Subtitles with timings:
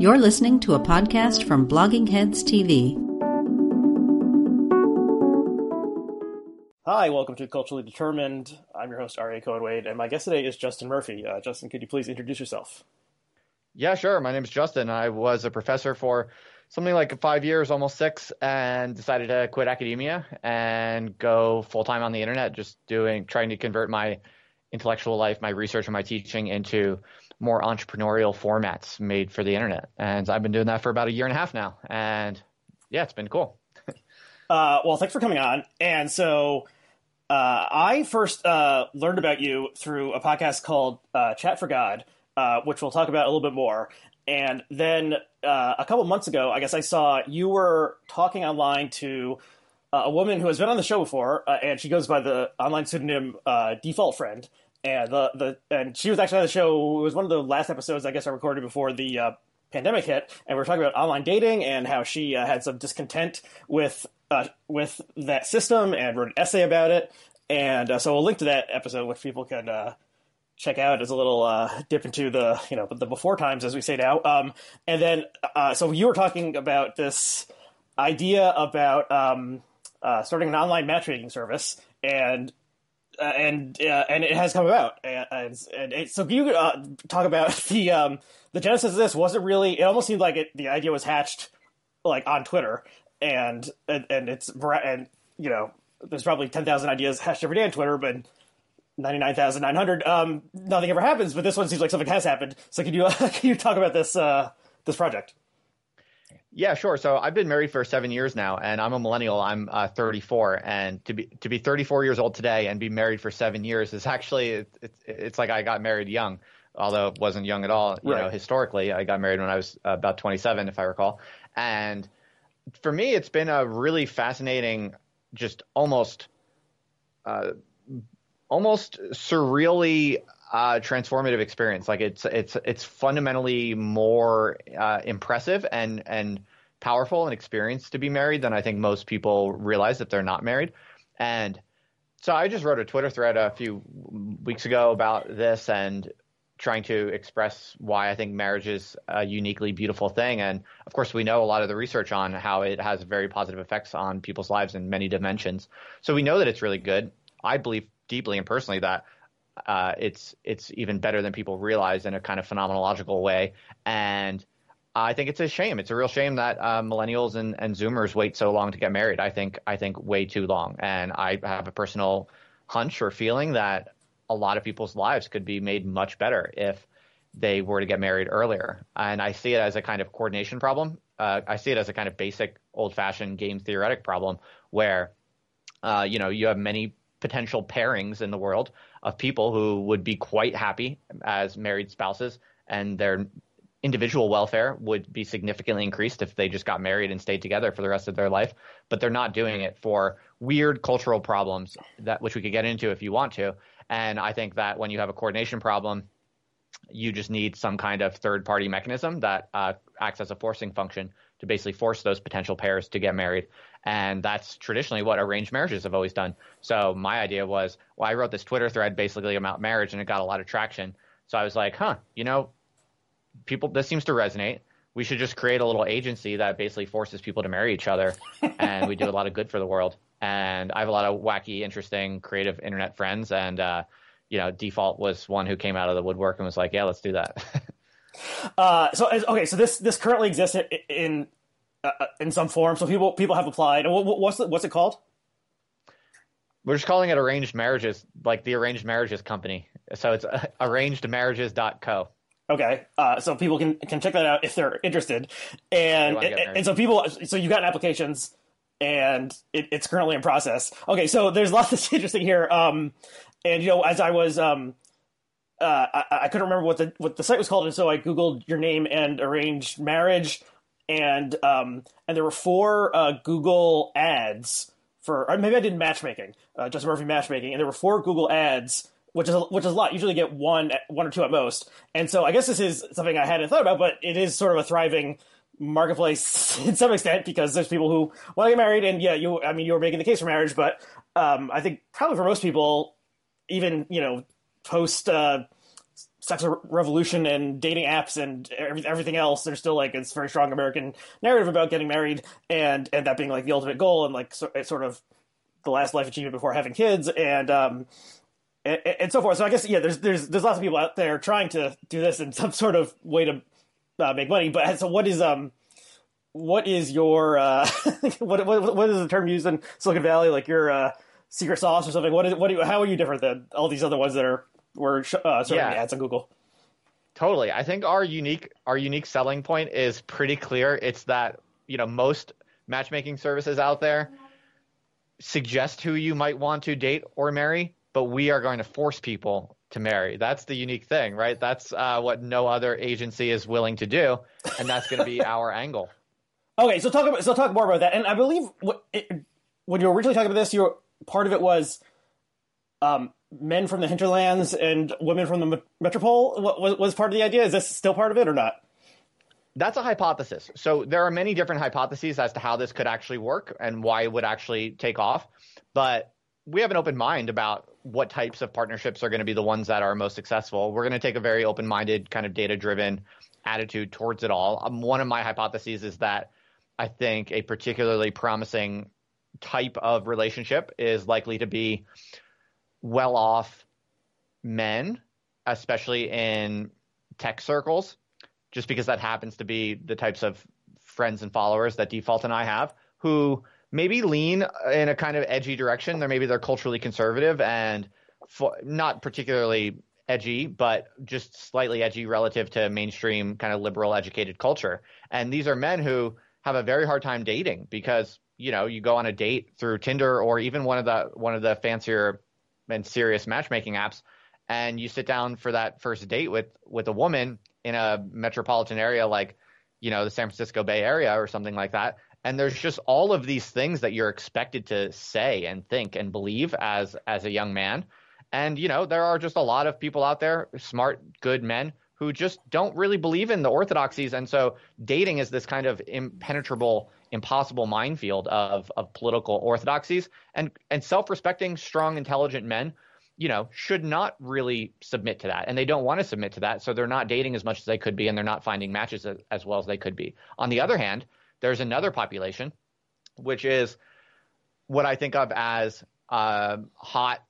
[0.00, 2.94] You're listening to a podcast from Bloggingheads TV.
[6.86, 8.56] Hi, welcome to Culturally Determined.
[8.72, 11.26] I'm your host, Aryeh Cohen Wade, and my guest today is Justin Murphy.
[11.26, 12.84] Uh, Justin, could you please introduce yourself?
[13.74, 14.20] Yeah, sure.
[14.20, 14.88] My name is Justin.
[14.88, 16.28] I was a professor for
[16.68, 22.04] something like five years, almost six, and decided to quit academia and go full time
[22.04, 24.20] on the internet, just doing, trying to convert my
[24.70, 27.00] intellectual life, my research, and my teaching into
[27.40, 29.90] more entrepreneurial formats made for the internet.
[29.96, 31.78] And I've been doing that for about a year and a half now.
[31.88, 32.40] And
[32.90, 33.58] yeah, it's been cool.
[34.50, 35.64] uh, well, thanks for coming on.
[35.80, 36.66] And so
[37.30, 42.04] uh, I first uh, learned about you through a podcast called uh, Chat for God,
[42.36, 43.90] uh, which we'll talk about a little bit more.
[44.26, 48.90] And then uh, a couple months ago, I guess I saw you were talking online
[48.90, 49.38] to
[49.92, 52.84] a woman who has been on the show before, and she goes by the online
[52.84, 53.36] pseudonym
[53.82, 54.46] Default Friend
[54.88, 56.98] and the the and she was actually on the show.
[57.00, 59.30] It was one of the last episodes I guess I recorded before the uh,
[59.72, 62.78] pandemic hit, and we are talking about online dating and how she uh, had some
[62.78, 67.12] discontent with uh, with that system and wrote an essay about it.
[67.50, 69.94] And uh, so we'll link to that episode, which people can uh,
[70.56, 73.74] check out as a little uh, dip into the you know the before times, as
[73.74, 74.20] we say now.
[74.24, 74.54] Um,
[74.86, 75.24] and then
[75.74, 77.46] so you were talking about this
[77.98, 79.62] idea about um,
[80.24, 82.52] starting an online matchmaking service and
[83.18, 84.98] uh, and uh, and it has come about.
[85.04, 85.26] And,
[85.76, 88.18] and, and so, can you uh, talk about the um,
[88.52, 89.14] the genesis of this?
[89.14, 89.80] Was it really?
[89.80, 91.50] It almost seemed like it, the idea was hatched
[92.04, 92.84] like on Twitter,
[93.20, 97.64] and and, and it's and you know, there's probably ten thousand ideas hatched every day
[97.64, 98.16] on Twitter, but.
[99.00, 102.92] 99,900 um nothing ever happens but this one seems like something has happened so can
[102.92, 104.50] you can you talk about this uh
[104.86, 105.34] this project
[106.50, 106.96] yeah, sure.
[106.96, 109.40] So I've been married for seven years now, and I'm a millennial.
[109.40, 113.20] I'm uh, 34, and to be to be 34 years old today and be married
[113.20, 116.40] for seven years is actually it, it's like I got married young,
[116.74, 117.98] although it wasn't young at all.
[118.02, 118.24] You right.
[118.24, 121.20] know, historically, I got married when I was about 27, if I recall.
[121.54, 122.08] And
[122.82, 124.94] for me, it's been a really fascinating,
[125.34, 126.28] just almost,
[127.26, 127.52] uh,
[128.48, 130.22] almost surreally
[130.52, 131.88] uh, transformative experience.
[131.88, 136.40] Like it's it's it's fundamentally more uh, impressive and and
[136.80, 140.42] powerful and experience to be married than I think most people realize that they're not
[140.42, 140.72] married.
[141.18, 141.60] And
[142.20, 143.82] so I just wrote a Twitter thread a few
[144.42, 146.10] weeks ago about this and
[146.56, 150.40] trying to express why I think marriage is a uniquely beautiful thing.
[150.40, 153.28] And of course, we know a lot of the research on how it has very
[153.28, 155.68] positive effects on people's lives in many dimensions.
[156.00, 157.12] So we know that it's really good.
[157.42, 159.04] I believe deeply and personally that
[159.66, 163.54] uh, it's it's even better than people realize in a kind of phenomenological way.
[163.84, 164.44] And
[164.94, 165.78] I think it's a shame.
[165.78, 168.90] It's a real shame that uh, millennials and, and Zoomers wait so long to get
[168.92, 169.20] married.
[169.20, 170.76] I think I think way too long.
[170.80, 172.28] And I have a personal
[172.66, 173.88] hunch or feeling that
[174.28, 176.86] a lot of people's lives could be made much better if
[177.34, 178.84] they were to get married earlier.
[178.96, 180.98] And I see it as a kind of coordination problem.
[181.18, 184.38] Uh, I see it as a kind of basic old-fashioned game theoretic problem
[184.70, 185.12] where,
[185.82, 188.70] uh, you know, you have many potential pairings in the world
[189.02, 193.26] of people who would be quite happy as married spouses and their
[193.82, 197.82] individual welfare would be significantly increased if they just got married and stayed together for
[197.82, 198.52] the rest of their life.
[198.88, 202.90] But they're not doing it for weird cultural problems that which we could get into
[202.90, 203.54] if you want to.
[203.90, 206.04] And i think that when you have a coordination problem
[206.90, 210.72] you just need some kind of third party mechanism that uh, acts as a forcing
[210.72, 213.46] function to basically force those potential pairs to get married
[213.84, 216.34] and that's traditionally what arranged marriages have always done.
[216.60, 220.06] So my idea was, well, I wrote this Twitter thread basically about marriage and it
[220.06, 220.94] got a lot of traction.
[221.26, 222.50] So I was like, huh, you know,
[223.46, 224.60] people, this seems to resonate.
[224.94, 228.14] We should just create a little agency that basically forces people to marry each other
[228.58, 229.96] and we do a lot of good for the world.
[230.20, 233.30] And I have a lot of wacky, interesting, creative internet friends.
[233.30, 233.84] And, uh,
[234.28, 236.84] you know, Default was one who came out of the woodwork and was like, yeah,
[236.84, 237.42] let's do that.
[238.56, 240.56] uh, so, okay, so this, this currently exists
[240.88, 241.28] in
[241.84, 242.76] uh, uh, in some form.
[242.76, 243.86] So people people have applied.
[243.86, 244.96] What's the, what's it called?
[246.64, 249.68] We're just calling it arranged marriages, like the arranged marriages company.
[249.94, 252.08] So it's uh, arrangedmarriages.co.
[252.50, 255.30] Okay, uh, so people can can check that out if they're interested,
[255.70, 258.34] and and, so people, so you got applications,
[258.80, 260.72] and it, it's currently in process.
[260.88, 262.92] Okay, so there's lots that's interesting here, um,
[263.44, 264.74] and you know, as I was, um,
[265.60, 267.98] uh, I, I couldn't remember what the what the site was called, and so I
[267.98, 270.42] googled your name and arranged marriage,
[270.88, 274.70] and um, and there were four uh, Google ads
[275.08, 278.88] for maybe I did matchmaking, uh, Justin Murphy matchmaking, and there were four Google ads,
[279.12, 279.94] which is a, which is a lot.
[279.94, 283.16] Usually get one one or two at most, and so I guess this is something
[283.16, 285.18] I hadn't thought about, but it is sort of a thriving
[285.58, 289.42] marketplace in some extent because there's people who want to get married, and yeah, you
[289.42, 290.80] I mean you were making the case for marriage, but
[291.16, 292.94] um, I think probably for most people,
[293.48, 294.24] even you know
[294.68, 295.08] post.
[295.08, 295.44] Uh,
[296.20, 300.92] sexual revolution and dating apps and everything else, there's still like it's very strong American
[301.22, 304.50] narrative about getting married and and that being like the ultimate goal and like so,
[304.62, 305.00] sort of
[305.64, 307.86] the last life achievement before having kids and um
[308.64, 309.38] and, and, so forth.
[309.38, 312.00] So I guess yeah, there's there's there's lots of people out there trying to do
[312.00, 313.42] this in some sort of way to
[313.98, 314.50] uh, make money.
[314.50, 315.52] But so what is um
[316.32, 317.68] what is your uh
[318.18, 320.92] what, what what is the term used in Silicon Valley like your uh
[321.30, 322.12] secret sauce or something?
[322.12, 322.48] What is what?
[322.48, 324.44] Do you, how are you different than all these other ones that are
[324.78, 325.82] were uh, serving yeah.
[325.82, 326.28] ads on Google?
[327.14, 327.50] Totally.
[327.50, 330.78] I think our unique our unique selling point is pretty clear.
[330.80, 332.32] It's that you know most
[332.66, 334.10] matchmaking services out there
[335.20, 339.00] suggest who you might want to date or marry, but we are going to force
[339.00, 340.16] people to marry.
[340.16, 341.38] That's the unique thing, right?
[341.38, 344.18] That's uh, what no other agency is willing to do,
[344.58, 345.90] and that's going to be our angle.
[346.58, 347.94] Okay, so talk about so talk more about that.
[347.94, 349.08] And I believe what, it,
[349.66, 351.80] when you were originally talking about this, your part of it was
[352.82, 357.22] um, men from the hinterlands and women from the metropole was, was part of the
[357.22, 357.44] idea.
[357.44, 358.54] Is this still part of it or not?
[359.56, 360.50] That's a hypothesis.
[360.54, 364.02] So there are many different hypotheses as to how this could actually work and why
[364.02, 365.26] it would actually take off.
[365.74, 366.12] But
[366.46, 369.42] we have an open mind about what types of partnerships are going to be the
[369.42, 370.72] ones that are most successful.
[370.72, 373.02] We're going to take a very open minded, kind of data driven
[373.44, 374.62] attitude towards it all.
[374.64, 376.30] Um, one of my hypotheses is that
[376.78, 378.90] I think a particularly promising
[379.40, 381.84] type of relationship is likely to be
[382.82, 383.66] well off
[384.42, 385.00] men,
[385.46, 386.70] especially in
[387.18, 387.96] tech circles,
[388.52, 390.44] just because that happens to be the types of
[390.80, 395.24] friends and followers that Default and I have who maybe lean in a kind of
[395.28, 395.98] edgy direction.
[395.98, 397.88] They're maybe they're culturally conservative and
[398.62, 404.82] not particularly edgy, but just slightly edgy relative to mainstream kind of liberal educated culture.
[405.10, 408.80] And these are men who have a very hard time dating because you know you
[408.80, 412.20] go on a date through Tinder or even one of the one of the fancier
[412.68, 414.02] and serious matchmaking apps,
[414.48, 418.78] and you sit down for that first date with with a woman in a metropolitan
[418.78, 419.36] area like
[419.80, 423.12] you know the San Francisco Bay Area or something like that, and there's just all
[423.12, 427.30] of these things that you're expected to say and think and believe as as a
[427.30, 427.84] young man.
[428.32, 431.72] And you know, there are just a lot of people out there, smart, good men
[431.94, 435.82] who just don't really believe in the orthodoxies and so dating is this kind of
[435.88, 440.08] impenetrable impossible minefield of of political orthodoxies.
[440.34, 442.72] And and self-respecting strong intelligent men
[443.16, 445.44] you know should not really submit to that.
[445.48, 446.62] And they don't want to submit to that.
[446.62, 449.06] So they're not dating as much as they could be and they're not finding matches
[449.06, 450.14] as, as well as they could be.
[450.38, 451.04] On the other hand
[451.40, 452.52] there's another population
[453.16, 453.76] which is
[454.66, 457.22] what i think of as uh, hot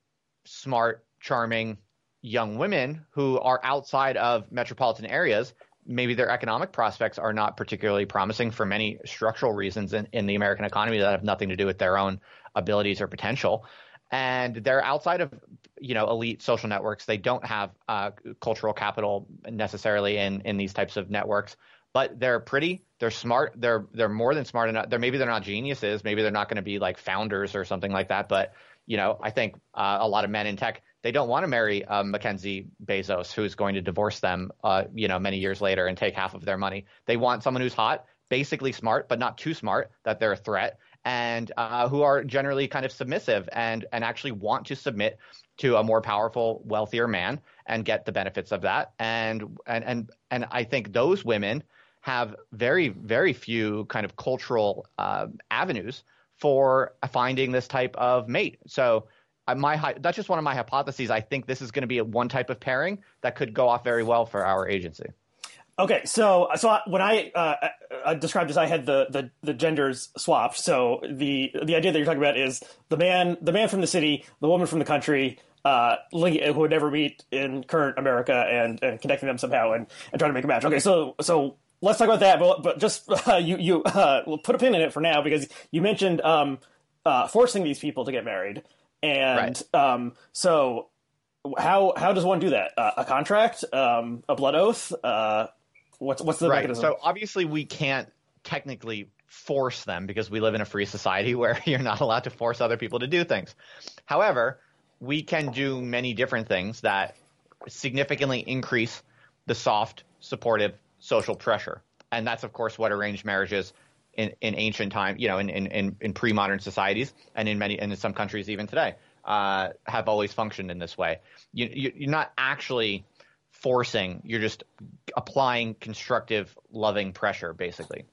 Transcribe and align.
smart 0.45 1.05
charming 1.21 1.77
young 2.23 2.59
women 2.59 3.05
who 3.11 3.39
are 3.41 3.61
outside 3.63 4.17
of 4.17 4.51
metropolitan 4.51 5.07
areas 5.07 5.55
maybe 5.89 6.15
their 6.15 6.31
economic 6.31 6.71
prospects 6.71 7.19
are 7.19 7.33
not 7.33 7.57
particularly 7.57 8.05
promising 8.05 8.51
for 8.51 8.67
many 8.67 8.99
structural 9.07 9.53
reasons 9.53 9.95
in, 9.95 10.07
in 10.13 10.27
the 10.27 10.35
American 10.35 10.67
economy 10.67 10.99
that 10.99 11.11
have 11.11 11.25
nothing 11.25 11.49
to 11.49 11.57
do 11.57 11.67
with 11.67 11.79
their 11.79 11.97
own 11.97 12.21
abilities 12.55 13.01
or 13.01 13.09
potential. 13.09 13.65
And 14.11 14.55
they're 14.57 14.85
outside 14.85 15.23
of, 15.23 15.33
you 15.81 15.95
know, 15.95 16.09
elite 16.09 16.43
social 16.43 16.69
networks. 16.69 17.07
They 17.07 17.17
don't 17.17 17.45
have 17.45 17.71
uh, 17.89 18.11
cultural 18.41 18.75
capital 18.75 19.27
necessarily 19.49 20.19
in 20.19 20.43
in 20.43 20.57
these 20.57 20.73
types 20.73 20.97
of 20.97 21.11
networks. 21.11 21.57
But 21.93 22.21
they're 22.21 22.41
pretty. 22.41 22.85
They're 23.01 23.11
smart. 23.11 23.55
They're 23.57 23.87
they're 23.93 24.09
more 24.09 24.35
than 24.35 24.45
smart 24.45 24.69
enough. 24.69 24.91
They're 24.91 24.99
maybe 24.99 25.19
they're 25.19 25.27
not 25.27 25.43
geniuses. 25.43 26.05
Maybe 26.05 26.23
they're 26.23 26.31
not 26.31 26.49
going 26.49 26.57
to 26.57 26.63
be 26.63 26.79
like 26.79 26.99
founders 26.99 27.55
or 27.55 27.65
something 27.65 27.93
like 27.93 28.09
that. 28.09 28.29
But 28.29 28.53
you 28.87 28.97
know, 28.97 29.19
I 29.23 29.31
think 29.31 29.57
uh, 29.75 29.99
a 30.01 30.09
lot 30.09 30.25
of 30.25 30.31
men 30.31 30.47
in 30.47 30.57
tech 30.57 30.83
they 31.03 31.13
don't 31.13 31.29
want 31.29 31.45
to 31.45 31.49
marry 31.49 31.85
uh, 31.85 32.03
Mackenzie 32.03 32.67
Bezos, 32.85 33.33
who's 33.33 33.55
going 33.55 33.75
to 33.75 33.81
divorce 33.81 34.21
them, 34.21 34.51
uh, 34.65 34.85
you 34.95 35.09
know, 35.09 35.19
many 35.19 35.39
years 35.39 35.61
later 35.61 35.87
and 35.87 35.97
take 35.97 36.15
half 36.15 36.35
of 36.35 36.45
their 36.45 36.59
money. 36.59 36.87
They 37.07 37.17
want 37.17 37.43
someone 37.43 37.63
who's 37.63 37.75
hot, 37.75 38.05
basically 38.29 38.73
smart, 38.73 39.09
but 39.09 39.19
not 39.19 39.39
too 39.39 39.55
smart 39.55 39.91
that 40.05 40.19
they're 40.19 40.33
a 40.33 40.37
threat, 40.37 40.79
and 41.05 41.51
uh, 41.57 41.89
who 41.89 42.03
are 42.03 42.25
generally 42.25 42.67
kind 42.69 42.85
of 42.85 42.93
submissive 42.93 43.49
and 43.53 43.87
and 43.93 44.05
actually 44.05 44.33
want 44.33 44.67
to 44.67 44.77
submit 44.77 45.19
to 45.59 45.77
a 45.77 45.85
more 45.85 46.01
powerful, 46.01 46.63
wealthier 46.65 47.09
man 47.09 47.41
and 47.67 47.85
get 47.85 48.05
the 48.05 48.13
benefits 48.13 48.53
of 48.53 48.63
that. 48.63 48.93
And 48.99 49.59
and 49.67 49.85
and 49.85 50.11
and 50.31 50.47
I 50.51 50.65
think 50.65 50.93
those 50.93 51.25
women 51.25 51.63
have 52.01 52.35
very 52.53 52.89
very 52.89 53.33
few 53.33 53.85
kind 53.87 54.05
of 54.05 54.17
cultural 54.17 54.87
uh, 54.99 55.29
avenues 55.51 56.03
for 56.39 56.95
finding 57.11 57.53
this 57.53 57.69
type 57.69 57.97
of 57.97 58.29
mate. 58.29 58.59
So 58.67 59.07
my 59.55 59.95
that's 60.01 60.17
just 60.17 60.29
one 60.29 60.39
of 60.39 60.45
my 60.45 60.55
hypotheses. 60.55 61.11
I 61.11 61.21
think 61.21 61.47
this 61.47 61.63
is 61.63 61.71
going 61.71 61.83
to 61.83 61.89
be 61.89 62.01
one 62.01 62.29
type 62.29 62.51
of 62.51 62.61
pairing 62.61 62.99
that 63.23 63.37
could 63.37 63.55
go 63.55 63.69
off 63.69 63.85
very 63.85 64.03
well 64.03 64.27
for 64.27 64.45
our 64.45 64.69
agency. 64.69 65.07
Okay, 65.79 66.05
so 66.07 66.49
so 66.57 66.79
when 66.87 67.01
I 67.01 67.31
uh, 67.35 67.55
uh, 68.05 68.15
described 68.15 68.51
this, 68.51 68.57
I 68.57 68.67
had 68.67 68.85
the, 68.85 69.07
the, 69.11 69.31
the 69.43 69.55
genders 69.55 70.09
swapped. 70.17 70.59
So 70.59 71.01
the 71.09 71.53
the 71.55 71.77
idea 71.77 71.93
that 71.93 71.99
you're 71.99 72.07
talking 72.07 72.21
about 72.21 72.37
is 72.37 72.61
the 72.89 72.97
man 72.97 73.37
the 73.41 73.53
man 73.53 73.69
from 73.69 73.81
the 73.81 73.87
city, 73.87 74.25
the 74.41 74.49
woman 74.49 74.67
from 74.67 74.81
the 74.81 74.85
country, 74.85 75.39
uh, 75.65 75.97
who 76.11 76.53
would 76.55 76.71
never 76.71 76.91
meet 76.91 77.25
in 77.31 77.63
current 77.63 77.97
America, 77.97 78.35
and, 78.35 78.83
and 78.83 79.01
connecting 79.01 79.29
them 79.29 79.39
somehow 79.39 79.73
and, 79.73 79.87
and 80.13 80.19
trying 80.19 80.31
to 80.31 80.35
make 80.35 80.45
a 80.45 80.49
match. 80.49 80.65
Okay, 80.65 80.81
so 80.81 81.15
so 81.21 81.59
let's 81.81 81.99
talk 81.99 82.09
about 82.09 82.21
that. 82.21 82.41
But 82.41 82.65
but 82.65 82.81
just 82.81 83.09
uh, 83.29 83.37
you 83.41 83.57
you 83.59 83.83
uh, 83.85 84.23
we'll 84.27 84.39
put 84.39 84.57
a 84.57 84.59
pin 84.59 84.75
in 84.75 84.81
it 84.81 84.93
for 84.93 85.01
now 85.01 85.23
because 85.23 85.47
you 85.71 85.81
mentioned 85.81 86.21
um, 86.23 86.59
uh, 87.07 87.29
forcing 87.29 87.63
these 87.63 87.79
people 87.79 88.05
to 88.05 88.11
get 88.11 88.25
married. 88.25 88.65
And 89.03 89.63
right. 89.73 89.75
um, 89.75 90.13
so, 90.33 90.89
how 91.57 91.93
how 91.97 92.13
does 92.13 92.25
one 92.25 92.41
do 92.41 92.51
that? 92.51 92.73
Uh, 92.77 92.91
a 92.99 93.05
contract, 93.05 93.65
um, 93.73 94.23
a 94.29 94.35
blood 94.35 94.55
oath. 94.55 94.93
Uh, 95.03 95.49
what's 95.99 96.23
what's 96.23 96.39
the 96.39 96.49
right. 96.49 96.57
mechanism? 96.57 96.83
So 96.83 96.99
obviously, 97.03 97.45
we 97.45 97.65
can't 97.65 98.11
technically 98.45 99.09
force 99.27 99.85
them 99.85 100.07
because 100.07 100.31
we 100.31 100.41
live 100.41 100.55
in 100.55 100.61
a 100.61 100.65
free 100.65 100.87
society 100.87 101.35
where 101.37 101.59
you're 101.65 101.79
not 101.79 102.01
allowed 102.01 102.25
to 102.25 102.31
force 102.31 102.61
other 102.61 102.77
people 102.77 102.99
to 103.01 103.07
do 103.07 103.25
things. 103.25 103.55
However, 104.07 104.59
we 105.01 105.23
can 105.23 105.53
do 105.53 105.81
many 105.81 106.15
different 106.15 106.49
things 106.49 106.81
that 106.81 107.17
significantly 107.69 108.41
increase 108.41 109.03
the 109.47 109.55
soft, 109.55 110.05
supportive 110.21 110.75
social 110.99 111.37
pressure. 111.37 111.83
And 112.11 112.27
that's, 112.27 112.43
of 112.43 112.53
course, 112.53 112.79
what 112.79 112.91
arranged 112.91 113.25
marriages 113.25 113.73
in, 114.19 114.33
in 114.41 114.55
ancient 114.57 114.93
time, 114.93 115.17
you 115.17 115.29
know, 115.29 115.39
in, 115.39 115.49
in, 115.49 115.97
in 116.01 116.13
pre-modern 116.13 116.59
societies 116.59 117.15
and 117.37 117.49
in 117.49 117.57
many, 117.57 117.79
and 117.79 117.93
in 117.93 117.97
some 117.97 118.13
countries 118.13 118.51
even 118.51 118.67
today, 118.67 118.97
uh, 119.25 119.69
have 119.87 120.09
always 120.09 120.33
functioned 120.33 120.71
in 120.73 120.79
this 120.79 120.99
way. 120.99 121.21
You, 121.53 121.71
you, 121.73 121.93
you're 121.95 122.11
not 122.11 122.33
actually 122.37 123.07
forcing, 123.53 124.21
you're 124.25 124.41
just 124.41 124.65
applying 125.17 125.75
constructive, 125.75 126.55
loving 126.73 127.13
pressure, 127.13 127.55
basically. 127.55 128.07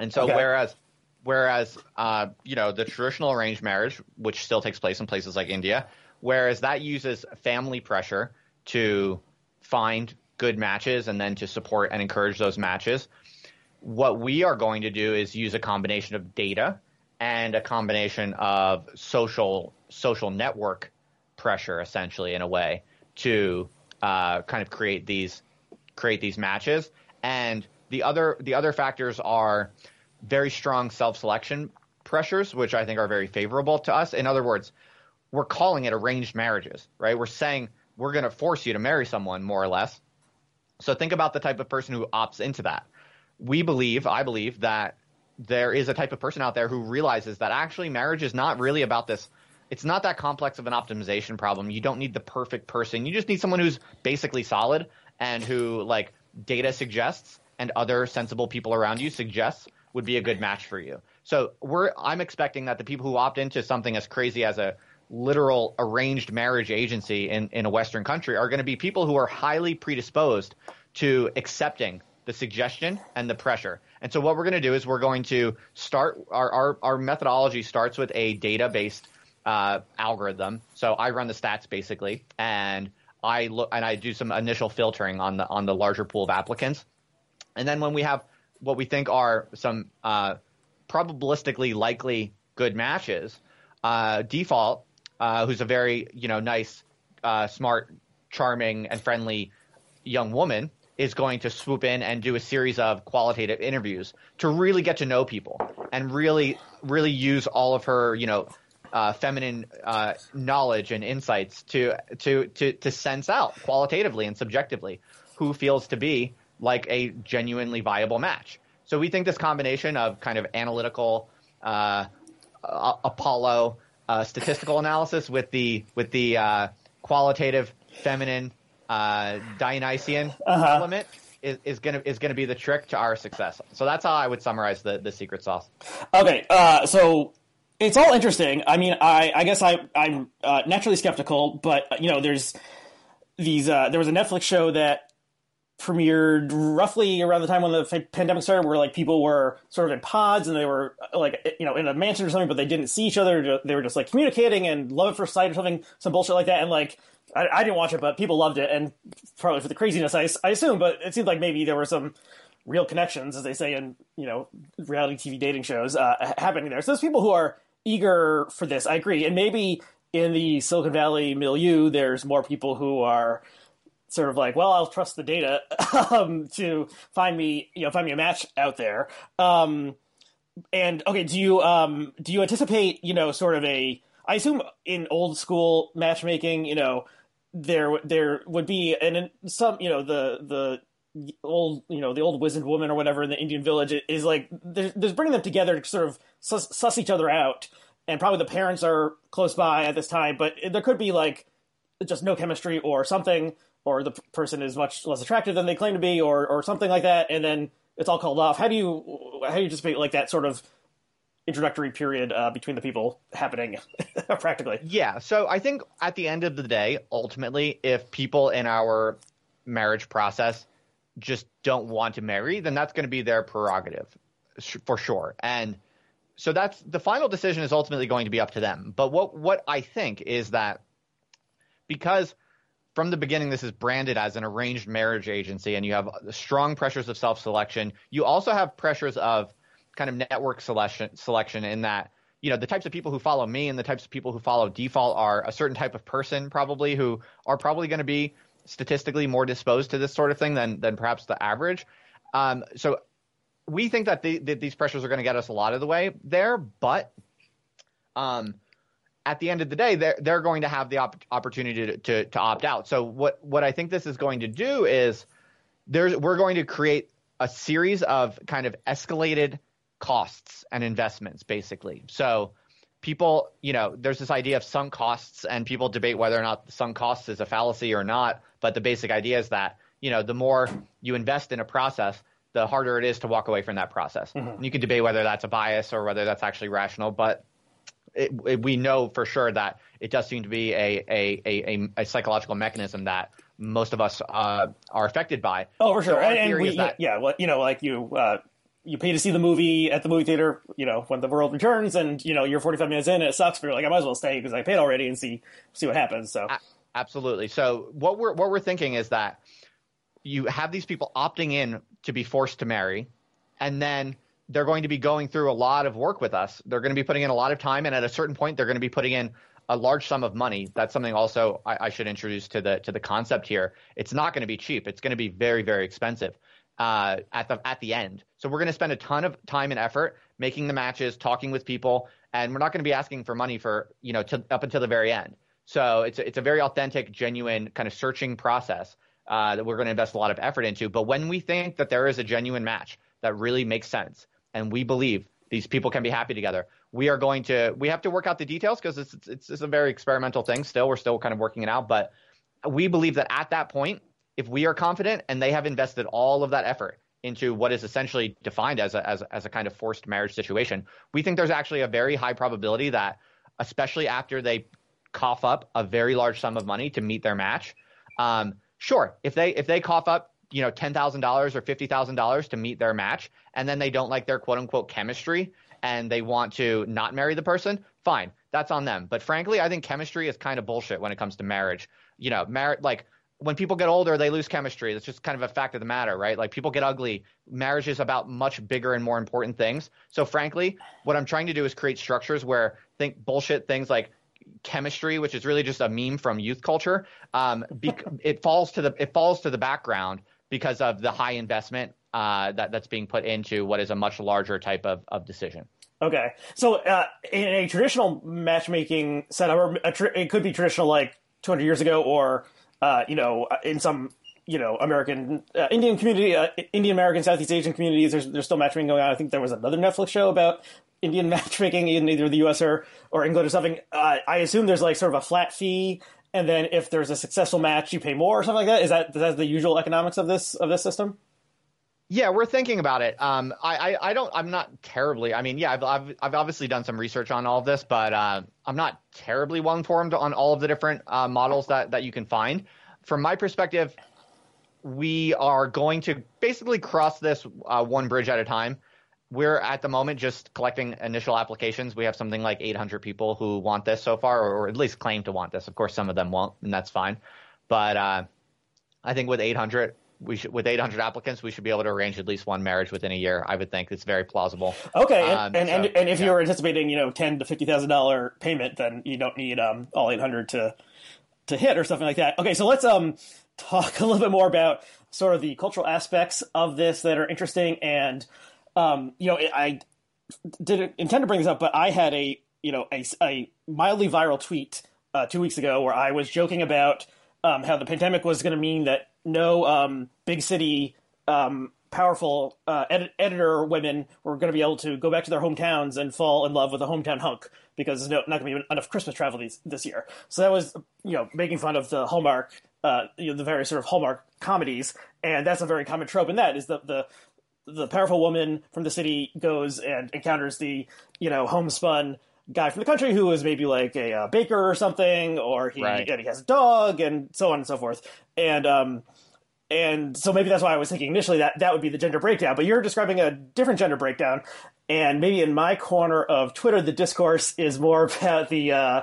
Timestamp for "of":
16.16-16.34, 18.34-18.88, 24.62-24.70, 41.60-41.68, 46.12-46.20, 50.58-50.66, 86.24-86.30, 102.78-103.04, 107.74-107.84, 119.96-120.20, 120.38-120.46, 149.90-149.94, 174.28-174.36, 183.56-183.64, 196.08-196.18, 210.44-210.62, 216.44-216.56, 237.10-237.18, 239.18-239.52, 240.08-240.16, 242.86-242.92, 244.04-244.10, 245.94-246.06, 250.30-250.38, 255.74-255.80, 259.60-259.68, 268.02-268.38, 268.66-268.76, 274.56-274.64, 293.92-294.00, 315.86-315.96, 317.52-317.58, 320.22-320.34, 329.24-329.36, 337.88-337.92, 340.30-340.38, 351.32-351.38, 356.42-356.50, 359.66-359.74, 366.56-366.66, 380.58-380.66, 385.36-385.42, 385.74-385.80, 400.80-401.00, 404.86-405.04, 405.08-405.26, 425.14-425.18, 430.18-430.26, 430.54-430.68, 437.58-437.64, 440.54-440.60, 455.66-455.74, 456.08-456.14, 475.34-475.40, 476.54-476.76, 501.76-501.88, 503.78-503.84, 526.22-526.54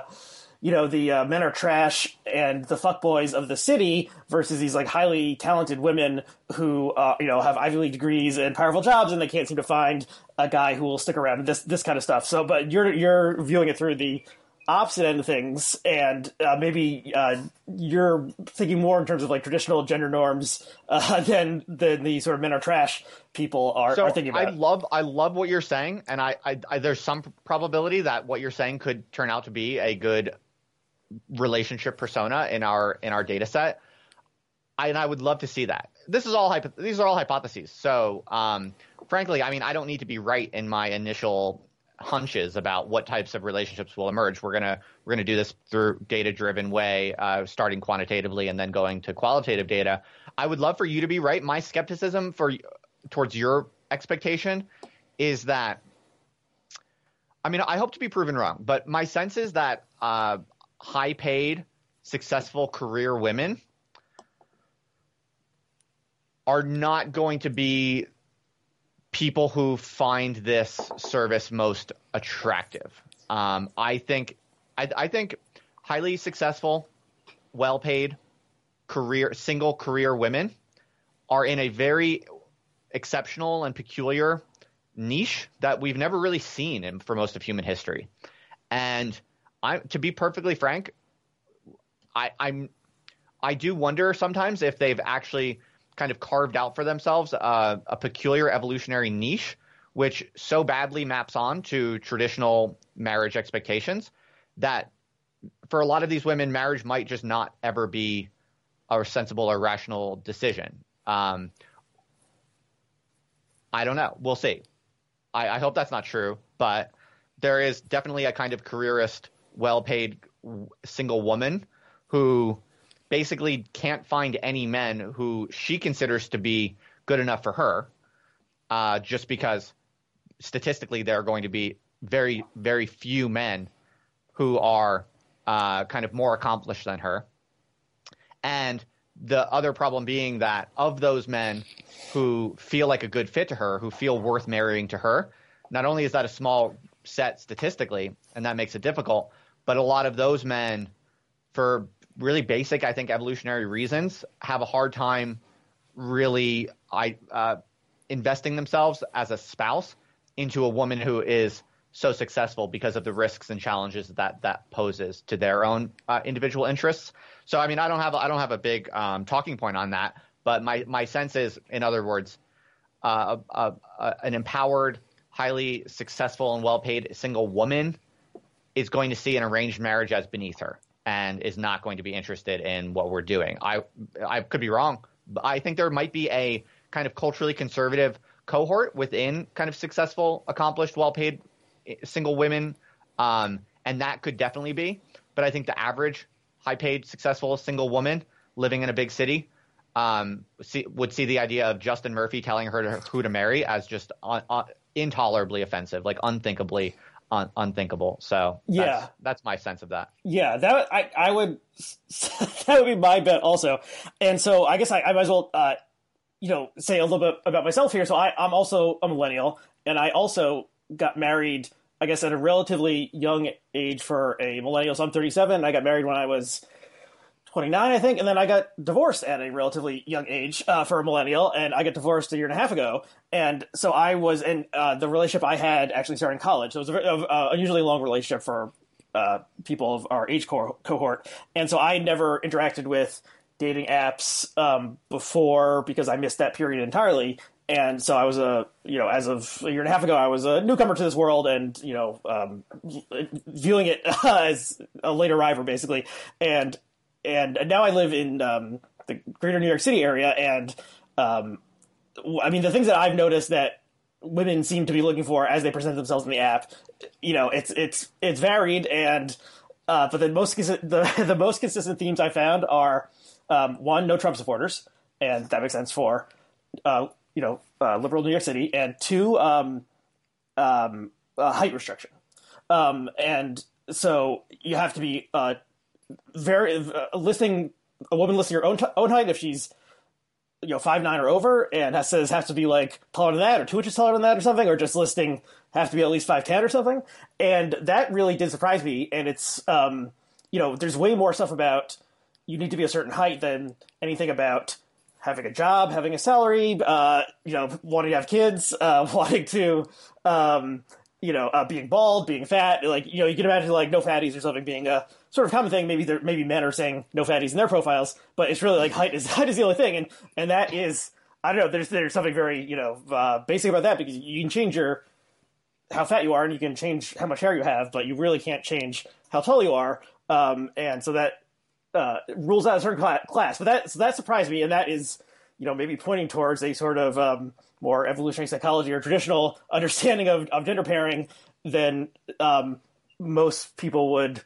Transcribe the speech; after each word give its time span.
you 0.64 0.70
know 0.70 0.86
the 0.86 1.12
uh, 1.12 1.24
men 1.26 1.42
are 1.42 1.50
trash 1.50 2.16
and 2.24 2.64
the 2.64 2.76
fuckboys 2.76 3.34
of 3.34 3.48
the 3.48 3.56
city 3.56 4.10
versus 4.30 4.58
these 4.58 4.74
like 4.74 4.86
highly 4.86 5.36
talented 5.36 5.78
women 5.78 6.22
who 6.54 6.90
uh, 6.92 7.16
you 7.20 7.26
know 7.26 7.42
have 7.42 7.58
Ivy 7.58 7.76
League 7.76 7.92
degrees 7.92 8.38
and 8.38 8.56
powerful 8.56 8.80
jobs 8.80 9.12
and 9.12 9.20
they 9.20 9.28
can't 9.28 9.46
seem 9.46 9.58
to 9.58 9.62
find 9.62 10.06
a 10.38 10.48
guy 10.48 10.74
who 10.74 10.84
will 10.84 10.96
stick 10.96 11.18
around 11.18 11.46
this 11.46 11.60
this 11.64 11.82
kind 11.82 11.98
of 11.98 12.02
stuff. 12.02 12.24
So, 12.24 12.44
but 12.44 12.72
you're 12.72 12.90
you're 12.90 13.42
viewing 13.42 13.68
it 13.68 13.76
through 13.76 13.96
the 13.96 14.24
opposite 14.66 15.04
end 15.04 15.20
of 15.20 15.26
things, 15.26 15.76
and 15.84 16.32
uh, 16.40 16.56
maybe 16.58 17.12
uh, 17.14 17.42
you're 17.76 18.30
thinking 18.46 18.80
more 18.80 18.98
in 18.98 19.04
terms 19.04 19.22
of 19.22 19.28
like 19.28 19.42
traditional 19.42 19.82
gender 19.84 20.08
norms 20.08 20.66
uh, 20.88 21.20
than 21.24 21.62
than 21.68 22.04
the 22.04 22.20
sort 22.20 22.36
of 22.36 22.40
men 22.40 22.54
are 22.54 22.60
trash 22.60 23.04
people 23.34 23.74
are, 23.76 23.94
so 23.94 24.04
are 24.04 24.10
thinking 24.10 24.30
about. 24.30 24.46
I 24.46 24.50
love 24.50 24.86
I 24.90 25.02
love 25.02 25.34
what 25.34 25.50
you're 25.50 25.60
saying, 25.60 26.04
and 26.08 26.22
I, 26.22 26.36
I, 26.42 26.58
I 26.70 26.78
there's 26.78 27.02
some 27.02 27.22
probability 27.44 28.00
that 28.00 28.26
what 28.26 28.40
you're 28.40 28.50
saying 28.50 28.78
could 28.78 29.12
turn 29.12 29.28
out 29.28 29.44
to 29.44 29.50
be 29.50 29.78
a 29.78 29.94
good 29.94 30.34
relationship 31.28 31.96
persona 31.96 32.48
in 32.50 32.62
our 32.62 32.98
in 33.02 33.12
our 33.12 33.24
data 33.24 33.46
set. 33.46 33.80
I, 34.76 34.88
and 34.88 34.98
I 34.98 35.06
would 35.06 35.22
love 35.22 35.38
to 35.38 35.46
see 35.46 35.66
that. 35.66 35.90
This 36.08 36.26
is 36.26 36.34
all 36.34 36.50
hypo- 36.50 36.72
these 36.76 36.98
are 36.98 37.06
all 37.06 37.14
hypotheses. 37.14 37.70
So, 37.70 38.24
um, 38.26 38.74
frankly, 39.08 39.42
I 39.42 39.50
mean, 39.50 39.62
I 39.62 39.72
don't 39.72 39.86
need 39.86 40.00
to 40.00 40.06
be 40.06 40.18
right 40.18 40.50
in 40.52 40.68
my 40.68 40.88
initial 40.88 41.64
hunches 42.00 42.56
about 42.56 42.88
what 42.88 43.06
types 43.06 43.34
of 43.34 43.44
relationships 43.44 43.96
will 43.96 44.08
emerge. 44.08 44.42
We're 44.42 44.52
gonna 44.52 44.80
we're 45.04 45.12
gonna 45.12 45.24
do 45.24 45.36
this 45.36 45.54
through 45.70 46.00
data 46.08 46.32
driven 46.32 46.70
way, 46.70 47.14
uh, 47.14 47.46
starting 47.46 47.80
quantitatively 47.80 48.48
and 48.48 48.58
then 48.58 48.72
going 48.72 49.00
to 49.02 49.14
qualitative 49.14 49.68
data. 49.68 50.02
I 50.36 50.46
would 50.46 50.58
love 50.58 50.76
for 50.76 50.86
you 50.86 51.00
to 51.02 51.06
be 51.06 51.20
right. 51.20 51.42
My 51.42 51.60
skepticism 51.60 52.32
for 52.32 52.52
towards 53.10 53.36
your 53.36 53.68
expectation 53.90 54.64
is 55.18 55.44
that 55.44 55.80
I 57.44 57.50
mean, 57.50 57.60
I 57.60 57.76
hope 57.76 57.92
to 57.92 58.00
be 58.00 58.08
proven 58.08 58.36
wrong, 58.36 58.56
but 58.64 58.88
my 58.88 59.04
sense 59.04 59.36
is 59.36 59.52
that 59.52 59.84
uh, 60.00 60.38
high 60.80 61.12
paid, 61.12 61.64
successful 62.02 62.68
career 62.68 63.16
women 63.16 63.60
are 66.46 66.62
not 66.62 67.12
going 67.12 67.38
to 67.40 67.50
be 67.50 68.06
people 69.10 69.48
who 69.48 69.76
find 69.76 70.36
this 70.36 70.90
service 70.96 71.50
most 71.50 71.92
attractive. 72.12 72.92
Um, 73.30 73.70
I 73.76 73.98
think 73.98 74.36
I, 74.76 74.90
I, 74.96 75.08
think 75.08 75.36
highly 75.82 76.16
successful, 76.16 76.88
well 77.52 77.78
paid 77.78 78.16
career 78.86 79.32
single 79.32 79.74
career 79.74 80.14
women 80.14 80.54
are 81.30 81.44
in 81.46 81.58
a 81.58 81.68
very 81.68 82.24
exceptional 82.90 83.64
and 83.64 83.74
peculiar 83.74 84.42
niche 84.96 85.48
that 85.60 85.80
we've 85.80 85.96
never 85.96 86.18
really 86.18 86.38
seen 86.38 86.84
in, 86.84 87.00
for 87.00 87.16
most 87.16 87.36
of 87.36 87.42
human 87.42 87.64
history. 87.64 88.08
And 88.70 89.18
I, 89.64 89.78
to 89.78 89.98
be 89.98 90.12
perfectly 90.12 90.54
frank, 90.54 90.90
I, 92.14 92.30
I'm 92.38 92.68
I 93.42 93.54
do 93.54 93.74
wonder 93.74 94.14
sometimes 94.14 94.62
if 94.62 94.78
they've 94.78 95.00
actually 95.02 95.60
kind 95.96 96.10
of 96.10 96.20
carved 96.20 96.56
out 96.56 96.74
for 96.74 96.84
themselves 96.84 97.32
uh, 97.34 97.78
a 97.86 97.96
peculiar 97.96 98.50
evolutionary 98.50 99.10
niche, 99.10 99.56
which 99.94 100.28
so 100.36 100.64
badly 100.64 101.04
maps 101.04 101.34
on 101.34 101.62
to 101.62 101.98
traditional 102.00 102.78
marriage 102.96 103.36
expectations 103.36 104.10
that 104.58 104.90
for 105.68 105.80
a 105.80 105.86
lot 105.86 106.02
of 106.02 106.10
these 106.10 106.24
women, 106.24 106.52
marriage 106.52 106.84
might 106.84 107.06
just 107.06 107.24
not 107.24 107.54
ever 107.62 107.86
be 107.86 108.28
a 108.90 109.04
sensible 109.04 109.50
or 109.50 109.58
rational 109.58 110.16
decision. 110.24 110.84
Um, 111.06 111.50
I 113.72 113.84
don't 113.84 113.96
know. 113.96 114.16
We'll 114.20 114.36
see. 114.36 114.62
I, 115.32 115.48
I 115.48 115.58
hope 115.58 115.74
that's 115.74 115.90
not 115.90 116.04
true, 116.04 116.38
but 116.58 116.90
there 117.40 117.60
is 117.60 117.80
definitely 117.80 118.24
a 118.24 118.32
kind 118.32 118.52
of 118.52 118.64
careerist, 118.64 119.30
well 119.54 119.82
paid 119.82 120.18
single 120.84 121.22
woman 121.22 121.64
who 122.08 122.58
basically 123.08 123.64
can't 123.72 124.06
find 124.06 124.38
any 124.42 124.66
men 124.66 125.00
who 125.00 125.48
she 125.50 125.78
considers 125.78 126.28
to 126.30 126.38
be 126.38 126.76
good 127.06 127.20
enough 127.20 127.42
for 127.42 127.52
her, 127.52 127.88
uh, 128.70 128.98
just 128.98 129.28
because 129.28 129.72
statistically 130.40 131.02
there 131.02 131.18
are 131.18 131.22
going 131.22 131.42
to 131.42 131.48
be 131.48 131.76
very, 132.02 132.44
very 132.56 132.86
few 132.86 133.28
men 133.28 133.68
who 134.32 134.58
are 134.58 135.06
uh, 135.46 135.84
kind 135.84 136.04
of 136.04 136.12
more 136.12 136.34
accomplished 136.34 136.84
than 136.84 136.98
her. 136.98 137.24
And 138.42 138.84
the 139.22 139.50
other 139.50 139.72
problem 139.72 140.04
being 140.04 140.40
that 140.40 140.68
of 140.76 141.00
those 141.00 141.28
men 141.28 141.64
who 142.12 142.56
feel 142.58 142.88
like 142.88 143.04
a 143.04 143.08
good 143.08 143.30
fit 143.30 143.48
to 143.48 143.54
her, 143.54 143.78
who 143.78 143.90
feel 143.90 144.18
worth 144.18 144.48
marrying 144.48 144.88
to 144.88 144.98
her, 144.98 145.30
not 145.70 145.84
only 145.84 146.04
is 146.04 146.12
that 146.12 146.24
a 146.24 146.28
small 146.28 146.76
set 147.04 147.40
statistically, 147.40 148.14
and 148.34 148.44
that 148.44 148.56
makes 148.56 148.74
it 148.74 148.82
difficult, 148.82 149.30
but 149.66 149.76
a 149.76 149.82
lot 149.82 150.06
of 150.06 150.16
those 150.16 150.44
men, 150.44 150.88
for 151.52 151.88
really 152.18 152.42
basic, 152.42 152.84
I 152.84 152.92
think, 152.92 153.10
evolutionary 153.10 153.66
reasons, 153.66 154.24
have 154.40 154.60
a 154.60 154.64
hard 154.64 154.92
time 154.92 155.40
really 155.94 156.68
I, 156.90 157.16
uh, 157.30 157.56
investing 158.08 158.56
themselves 158.56 159.02
as 159.14 159.30
a 159.30 159.38
spouse 159.38 159.94
into 160.36 160.64
a 160.64 160.68
woman 160.68 161.00
who 161.00 161.20
is 161.20 161.62
so 161.92 162.12
successful 162.12 162.66
because 162.66 162.96
of 162.96 163.04
the 163.04 163.12
risks 163.12 163.50
and 163.50 163.60
challenges 163.60 164.08
that 164.08 164.42
that 164.42 164.68
poses 164.70 165.22
to 165.28 165.36
their 165.36 165.64
own 165.64 165.92
uh, 166.08 166.20
individual 166.24 166.66
interests. 166.66 167.12
So, 167.44 167.60
I 167.60 167.68
mean, 167.68 167.78
I 167.78 167.88
don't 167.88 168.00
have 168.00 168.14
I 168.14 168.26
don't 168.26 168.40
have 168.40 168.50
a 168.50 168.58
big 168.58 168.90
um, 168.92 169.24
talking 169.24 169.56
point 169.56 169.76
on 169.76 169.90
that, 169.90 170.20
but 170.42 170.62
my 170.62 170.84
my 170.86 171.04
sense 171.04 171.36
is, 171.36 171.58
in 171.70 171.82
other 171.84 172.04
words, 172.04 172.38
uh, 173.02 173.36
an 174.22 174.34
empowered, 174.34 174.98
highly 175.28 175.84
successful, 175.86 176.54
and 176.54 176.64
well-paid 176.64 177.08
single 177.12 177.46
woman 177.46 177.96
is 178.74 178.88
going 178.88 179.10
to 179.10 179.16
see 179.16 179.36
an 179.36 179.42
arranged 179.42 179.80
marriage 179.80 180.12
as 180.12 180.26
beneath 180.26 180.60
her 180.60 180.78
and 181.06 181.42
is 181.42 181.56
not 181.58 181.82
going 181.82 181.98
to 181.98 182.02
be 182.02 182.14
interested 182.14 182.60
in 182.60 182.94
what 182.94 183.10
we're 183.10 183.22
doing. 183.22 183.58
I 183.60 183.82
I 184.26 184.40
could 184.40 184.60
be 184.60 184.70
wrong, 184.70 185.04
but 185.26 185.44
I 185.44 185.58
think 185.58 185.76
there 185.76 185.90
might 185.90 186.12
be 186.12 186.30
a 186.30 186.64
kind 186.90 187.06
of 187.06 187.14
culturally 187.14 187.54
conservative 187.54 188.18
cohort 188.46 188.94
within 188.94 189.46
kind 189.54 189.68
of 189.68 189.76
successful, 189.76 190.44
accomplished, 190.48 190.96
well-paid 190.96 191.40
single 192.04 192.36
women, 192.36 192.76
um, 193.18 193.60
and 193.84 194.00
that 194.00 194.22
could 194.22 194.36
definitely 194.36 194.72
be. 194.72 195.00
But 195.34 195.44
I 195.44 195.50
think 195.50 195.66
the 195.66 195.78
average 195.78 196.26
high 196.58 196.76
paid, 196.76 197.04
successful 197.06 197.56
single 197.56 197.88
woman 197.90 198.22
living 198.56 198.82
in 198.82 198.88
a 198.88 198.92
big 198.92 199.10
city 199.10 199.48
um, 199.96 200.44
see, 200.62 200.86
would 200.88 201.12
see 201.12 201.24
the 201.24 201.38
idea 201.38 201.66
of 201.66 201.78
Justin 201.78 202.14
Murphy 202.14 202.40
telling 202.40 202.68
her 202.68 202.82
to, 202.82 202.90
who 203.10 203.22
to 203.22 203.28
marry 203.28 203.64
as 203.64 203.86
just 203.86 204.12
un, 204.22 204.42
un, 204.48 204.64
intolerably 204.94 205.62
offensive, 205.62 206.04
like 206.04 206.18
unthinkably 206.22 206.94
un, 207.30 207.50
unthinkable. 207.56 208.18
So 208.20 208.60
yeah, 208.66 208.84
that's, 208.84 209.12
that's, 209.22 209.44
my 209.44 209.56
sense 209.56 209.82
of 209.82 209.90
that. 209.90 210.10
Yeah, 210.24 210.56
that 210.56 210.92
I 210.92 211.10
I 211.16 211.30
would 211.30 211.58
that 212.66 212.76
would 212.80 212.86
be 212.86 212.94
my 212.94 213.20
bet 213.20 213.42
also. 213.42 213.80
And 214.20 214.40
so 214.40 214.64
I 214.64 214.76
guess 214.76 214.90
I, 214.90 215.00
I 215.00 215.12
might 215.12 215.22
as 215.22 215.28
well 215.28 215.50
uh, 215.54 215.74
you 216.40 216.48
know 216.48 216.70
say 216.78 216.98
a 216.98 217.04
little 217.04 217.18
bit 217.18 217.36
about 217.46 217.64
myself 217.64 217.92
here. 217.92 218.04
So 218.04 218.14
I, 218.14 218.32
I'm 218.36 218.52
also 218.52 218.98
a 219.02 219.08
millennial, 219.08 219.60
and 219.86 219.98
I 219.98 220.10
also 220.10 220.68
got 220.94 221.16
married, 221.16 221.68
I 222.00 222.06
guess, 222.06 222.24
at 222.24 222.32
a 222.32 222.36
relatively 222.36 223.10
young 223.12 223.48
age 223.74 224.02
for 224.02 224.36
a 224.40 224.60
millennial. 224.60 224.94
So 224.94 225.04
I'm 225.04 225.10
37. 225.10 225.64
I 225.64 225.72
got 225.72 225.84
married 225.84 226.04
when 226.04 226.16
I 226.16 226.26
was 226.26 226.64
29, 227.54 227.92
I 227.92 227.98
think, 228.00 228.18
and 228.18 228.26
then 228.26 228.36
I 228.36 228.46
got 228.46 228.70
divorced 228.82 229.22
at 229.22 229.40
a 229.40 229.48
relatively 229.50 230.02
young 230.06 230.26
age 230.26 230.64
uh, 230.66 230.82
for 230.82 230.98
a 230.98 231.04
millennial, 231.04 231.52
and 231.52 231.72
I 231.72 231.84
got 231.84 231.94
divorced 231.94 232.32
a 232.32 232.36
year 232.36 232.46
and 232.46 232.52
a 232.52 232.56
half 232.56 232.72
ago. 232.72 233.04
And 233.30 233.64
so 233.76 233.92
I 233.92 234.16
was 234.16 234.42
in 234.42 234.66
uh, 234.72 234.96
the 234.96 235.08
relationship 235.08 235.44
I 235.44 235.54
had 235.54 235.92
actually 235.92 236.16
started 236.16 236.34
in 236.34 236.38
college. 236.40 236.72
So 236.72 236.80
it 236.80 236.88
was 236.88 236.88
a, 236.88 237.26
a 237.32 237.50
unusually 237.52 237.82
long 237.82 238.02
relationship 238.02 238.42
for 238.42 238.72
uh, 239.14 239.38
people 239.62 239.94
of 239.94 240.08
our 240.10 240.28
age 240.28 240.48
cohort. 240.48 241.28
And 241.54 241.70
so 241.70 241.78
I 241.78 241.98
never 241.98 242.40
interacted 242.40 242.88
with 242.88 243.22
dating 243.58 243.86
apps 243.86 244.50
um, 244.58 244.98
before 245.08 245.82
because 245.82 246.08
I 246.08 246.16
missed 246.16 246.38
that 246.38 246.54
period 246.54 246.82
entirely 246.82 247.38
and 247.68 248.02
so 248.02 248.16
I 248.16 248.24
was 248.24 248.36
a 248.36 248.66
you 248.84 248.98
know 248.98 249.08
as 249.08 249.26
of 249.26 249.62
a 249.62 249.70
year 249.70 249.80
and 249.80 249.88
a 249.88 249.92
half 249.92 250.04
ago 250.04 250.14
I 250.14 250.26
was 250.26 250.44
a 250.44 250.60
newcomer 250.60 250.94
to 250.94 251.02
this 251.02 251.14
world 251.14 251.46
and 251.46 251.78
you 251.82 251.94
know 251.94 252.20
um, 252.24 252.64
viewing 253.46 253.86
it 253.86 254.02
as 254.24 254.78
a 255.02 255.12
late 255.12 255.30
arriver 255.30 255.62
basically 255.62 256.06
and 256.40 256.76
and 257.24 257.58
now 257.66 257.82
I 257.82 257.90
live 257.90 258.12
in 258.12 258.40
um, 258.42 258.80
the 259.06 259.20
greater 259.32 259.60
New 259.60 259.66
York 259.68 259.80
City 259.80 260.02
area 260.02 260.28
and 260.30 260.74
um, 261.18 261.58
I 262.42 262.50
mean 262.50 262.62
the 262.62 262.70
things 262.70 262.86
that 262.86 262.96
I've 262.96 263.14
noticed 263.14 263.48
that 263.48 263.82
women 264.20 264.64
seem 264.64 264.86
to 264.86 264.92
be 264.92 265.02
looking 265.02 265.24
for 265.24 265.46
as 265.46 265.62
they 265.62 265.70
present 265.70 265.96
themselves 265.96 266.24
in 266.24 266.30
the 266.30 266.38
app 266.38 266.72
you 267.20 267.34
know 267.34 267.50
it's 267.50 267.70
it's 267.70 268.08
it's 268.22 268.40
varied 268.40 268.86
and 268.86 269.36
uh, 269.86 270.08
but 270.10 270.18
the 270.18 270.28
most 270.28 270.56
the 270.56 271.24
the 271.26 271.36
most 271.36 271.60
consistent 271.60 271.98
themes 271.98 272.20
I 272.20 272.30
found 272.30 272.64
are 272.68 273.10
um, 273.50 273.82
one 273.82 274.06
no 274.06 274.16
Trump 274.16 274.36
supporters 274.36 274.88
and 275.20 275.48
that 275.50 275.62
makes 275.62 275.72
sense 275.72 275.92
for 275.92 276.28
uh, 276.84 277.06
you 277.34 277.42
know 277.42 277.60
uh, 277.80 277.98
liberal 277.98 278.22
New 278.22 278.30
York 278.30 278.42
City, 278.42 278.72
and 278.72 278.94
two 279.00 279.38
um, 279.38 279.84
um, 280.56 281.10
height 281.36 281.72
restriction. 281.72 282.10
Um, 282.70 283.10
and 283.18 283.62
so 283.90 284.44
you 284.60 284.76
have 284.76 284.94
to 284.94 285.00
be 285.00 285.28
uh, 285.34 285.54
very 286.34 286.76
uh, 286.76 287.16
listing 287.16 287.70
a 288.10 288.16
woman 288.16 288.36
listing 288.36 288.56
her 288.56 288.64
own 288.64 288.76
t- 288.76 288.86
own 288.96 289.10
height 289.10 289.28
if 289.28 289.38
she's 289.38 289.72
you 290.62 290.68
know 290.68 290.78
five 290.78 291.02
nine 291.02 291.20
or 291.20 291.28
over, 291.28 291.68
and 291.72 291.94
has, 291.94 292.08
says 292.08 292.30
has 292.30 292.46
to 292.46 292.54
be 292.54 292.66
like 292.66 293.00
taller 293.12 293.32
than 293.32 293.40
that 293.40 293.60
or 293.60 293.64
two 293.64 293.78
inches 293.78 293.94
taller 293.94 294.12
than 294.12 294.22
that 294.22 294.36
or 294.36 294.40
something, 294.40 294.68
or 294.68 294.76
just 294.76 294.96
listing 294.96 295.42
have 295.72 295.90
to 295.90 295.96
be 295.96 296.02
at 296.02 296.10
least 296.10 296.26
five 296.26 296.44
ten 296.44 296.64
or 296.64 296.68
something. 296.68 297.02
And 297.38 297.74
that 297.82 298.12
really 298.12 298.36
did 298.36 298.50
surprise 298.50 298.82
me. 298.84 299.08
And 299.12 299.28
it's 299.28 299.66
um, 299.68 300.12
you 300.50 300.58
know 300.58 300.76
there's 300.76 300.96
way 300.96 301.14
more 301.14 301.32
stuff 301.32 301.50
about 301.50 301.96
you 302.46 302.58
need 302.58 302.70
to 302.70 302.76
be 302.76 302.84
a 302.84 302.88
certain 302.88 303.12
height 303.12 303.40
than 303.40 303.76
anything 304.02 304.30
about 304.30 304.76
having 305.24 305.46
a 305.46 305.50
job, 305.50 305.90
having 305.90 306.14
a 306.14 306.18
salary, 306.18 306.78
uh, 306.86 307.22
you 307.44 307.54
know, 307.54 307.78
wanting 307.82 308.10
to 308.10 308.16
have 308.16 308.26
kids, 308.26 308.74
uh, 308.78 309.08
wanting 309.14 309.46
to, 309.46 309.86
um, 310.26 310.84
you 311.24 311.32
know, 311.32 311.48
uh, 311.48 311.64
being 311.64 311.88
bald, 311.88 312.26
being 312.26 312.44
fat, 312.44 312.84
like 312.84 313.10
you 313.10 313.20
know, 313.20 313.26
you 313.26 313.34
can 313.34 313.46
imagine 313.46 313.70
like 313.70 313.90
no 313.90 314.02
fatties 314.02 314.36
or 314.36 314.40
something 314.40 314.62
being 314.62 314.86
a 314.86 315.06
sort 315.30 315.46
of 315.46 315.50
common 315.50 315.70
thing. 315.70 315.86
Maybe 315.86 316.06
maybe 316.22 316.44
men 316.44 316.62
are 316.62 316.70
saying 316.70 317.06
no 317.14 317.24
fatties 317.24 317.52
in 317.52 317.56
their 317.56 317.66
profiles, 317.66 318.14
but 318.36 318.50
it's 318.50 318.62
really 318.62 318.76
like 318.76 318.92
height 318.92 319.14
is 319.14 319.26
height 319.38 319.48
is 319.48 319.56
the 319.56 319.62
only 319.62 319.74
thing, 319.74 319.96
and 319.96 320.06
and 320.36 320.50
that 320.50 320.74
is 320.74 321.12
I 321.42 321.52
don't 321.52 321.64
know. 321.64 321.70
There's 321.70 321.88
there's 321.88 322.12
something 322.12 322.34
very 322.34 322.62
you 322.62 322.76
know 322.76 323.00
uh, 323.10 323.38
basic 323.38 323.70
about 323.70 323.84
that 323.84 323.96
because 323.96 324.14
you 324.14 324.42
can 324.42 324.50
change 324.50 324.76
your 324.76 325.04
how 325.90 326.04
fat 326.04 326.24
you 326.24 326.34
are 326.34 326.44
and 326.44 326.52
you 326.52 326.58
can 326.58 326.76
change 326.76 327.14
how 327.16 327.26
much 327.26 327.40
hair 327.40 327.56
you 327.56 327.62
have, 327.62 327.90
but 327.90 328.04
you 328.04 328.16
really 328.16 328.38
can't 328.38 328.62
change 328.62 329.06
how 329.30 329.40
tall 329.40 329.62
you 329.62 329.72
are. 329.72 330.02
Um, 330.28 330.72
and 330.76 331.02
so 331.02 331.12
that 331.12 331.42
uh, 331.94 332.18
rules 332.36 332.66
out 332.66 332.76
a 332.76 332.80
certain 332.82 333.02
class. 333.28 333.56
But 333.56 333.64
that 333.64 333.90
so 333.90 333.98
that 334.00 334.14
surprised 334.14 334.50
me, 334.50 334.60
and 334.60 334.72
that 334.72 334.90
is 334.90 335.22
you 335.58 335.64
know 335.64 335.74
maybe 335.74 335.96
pointing 335.96 336.28
towards 336.28 336.62
a 336.62 336.74
sort 336.74 336.98
of 336.98 337.16
um, 337.16 337.54
more 337.84 338.06
evolutionary 338.06 338.48
psychology 338.48 338.92
or 338.92 339.00
traditional 339.00 339.60
understanding 339.70 340.28
of, 340.28 340.48
of 340.48 340.64
gender 340.64 340.82
pairing 340.82 341.28
than 341.64 342.08
um, 342.40 342.80
most 343.20 343.76
people 343.76 344.12
would 344.14 344.42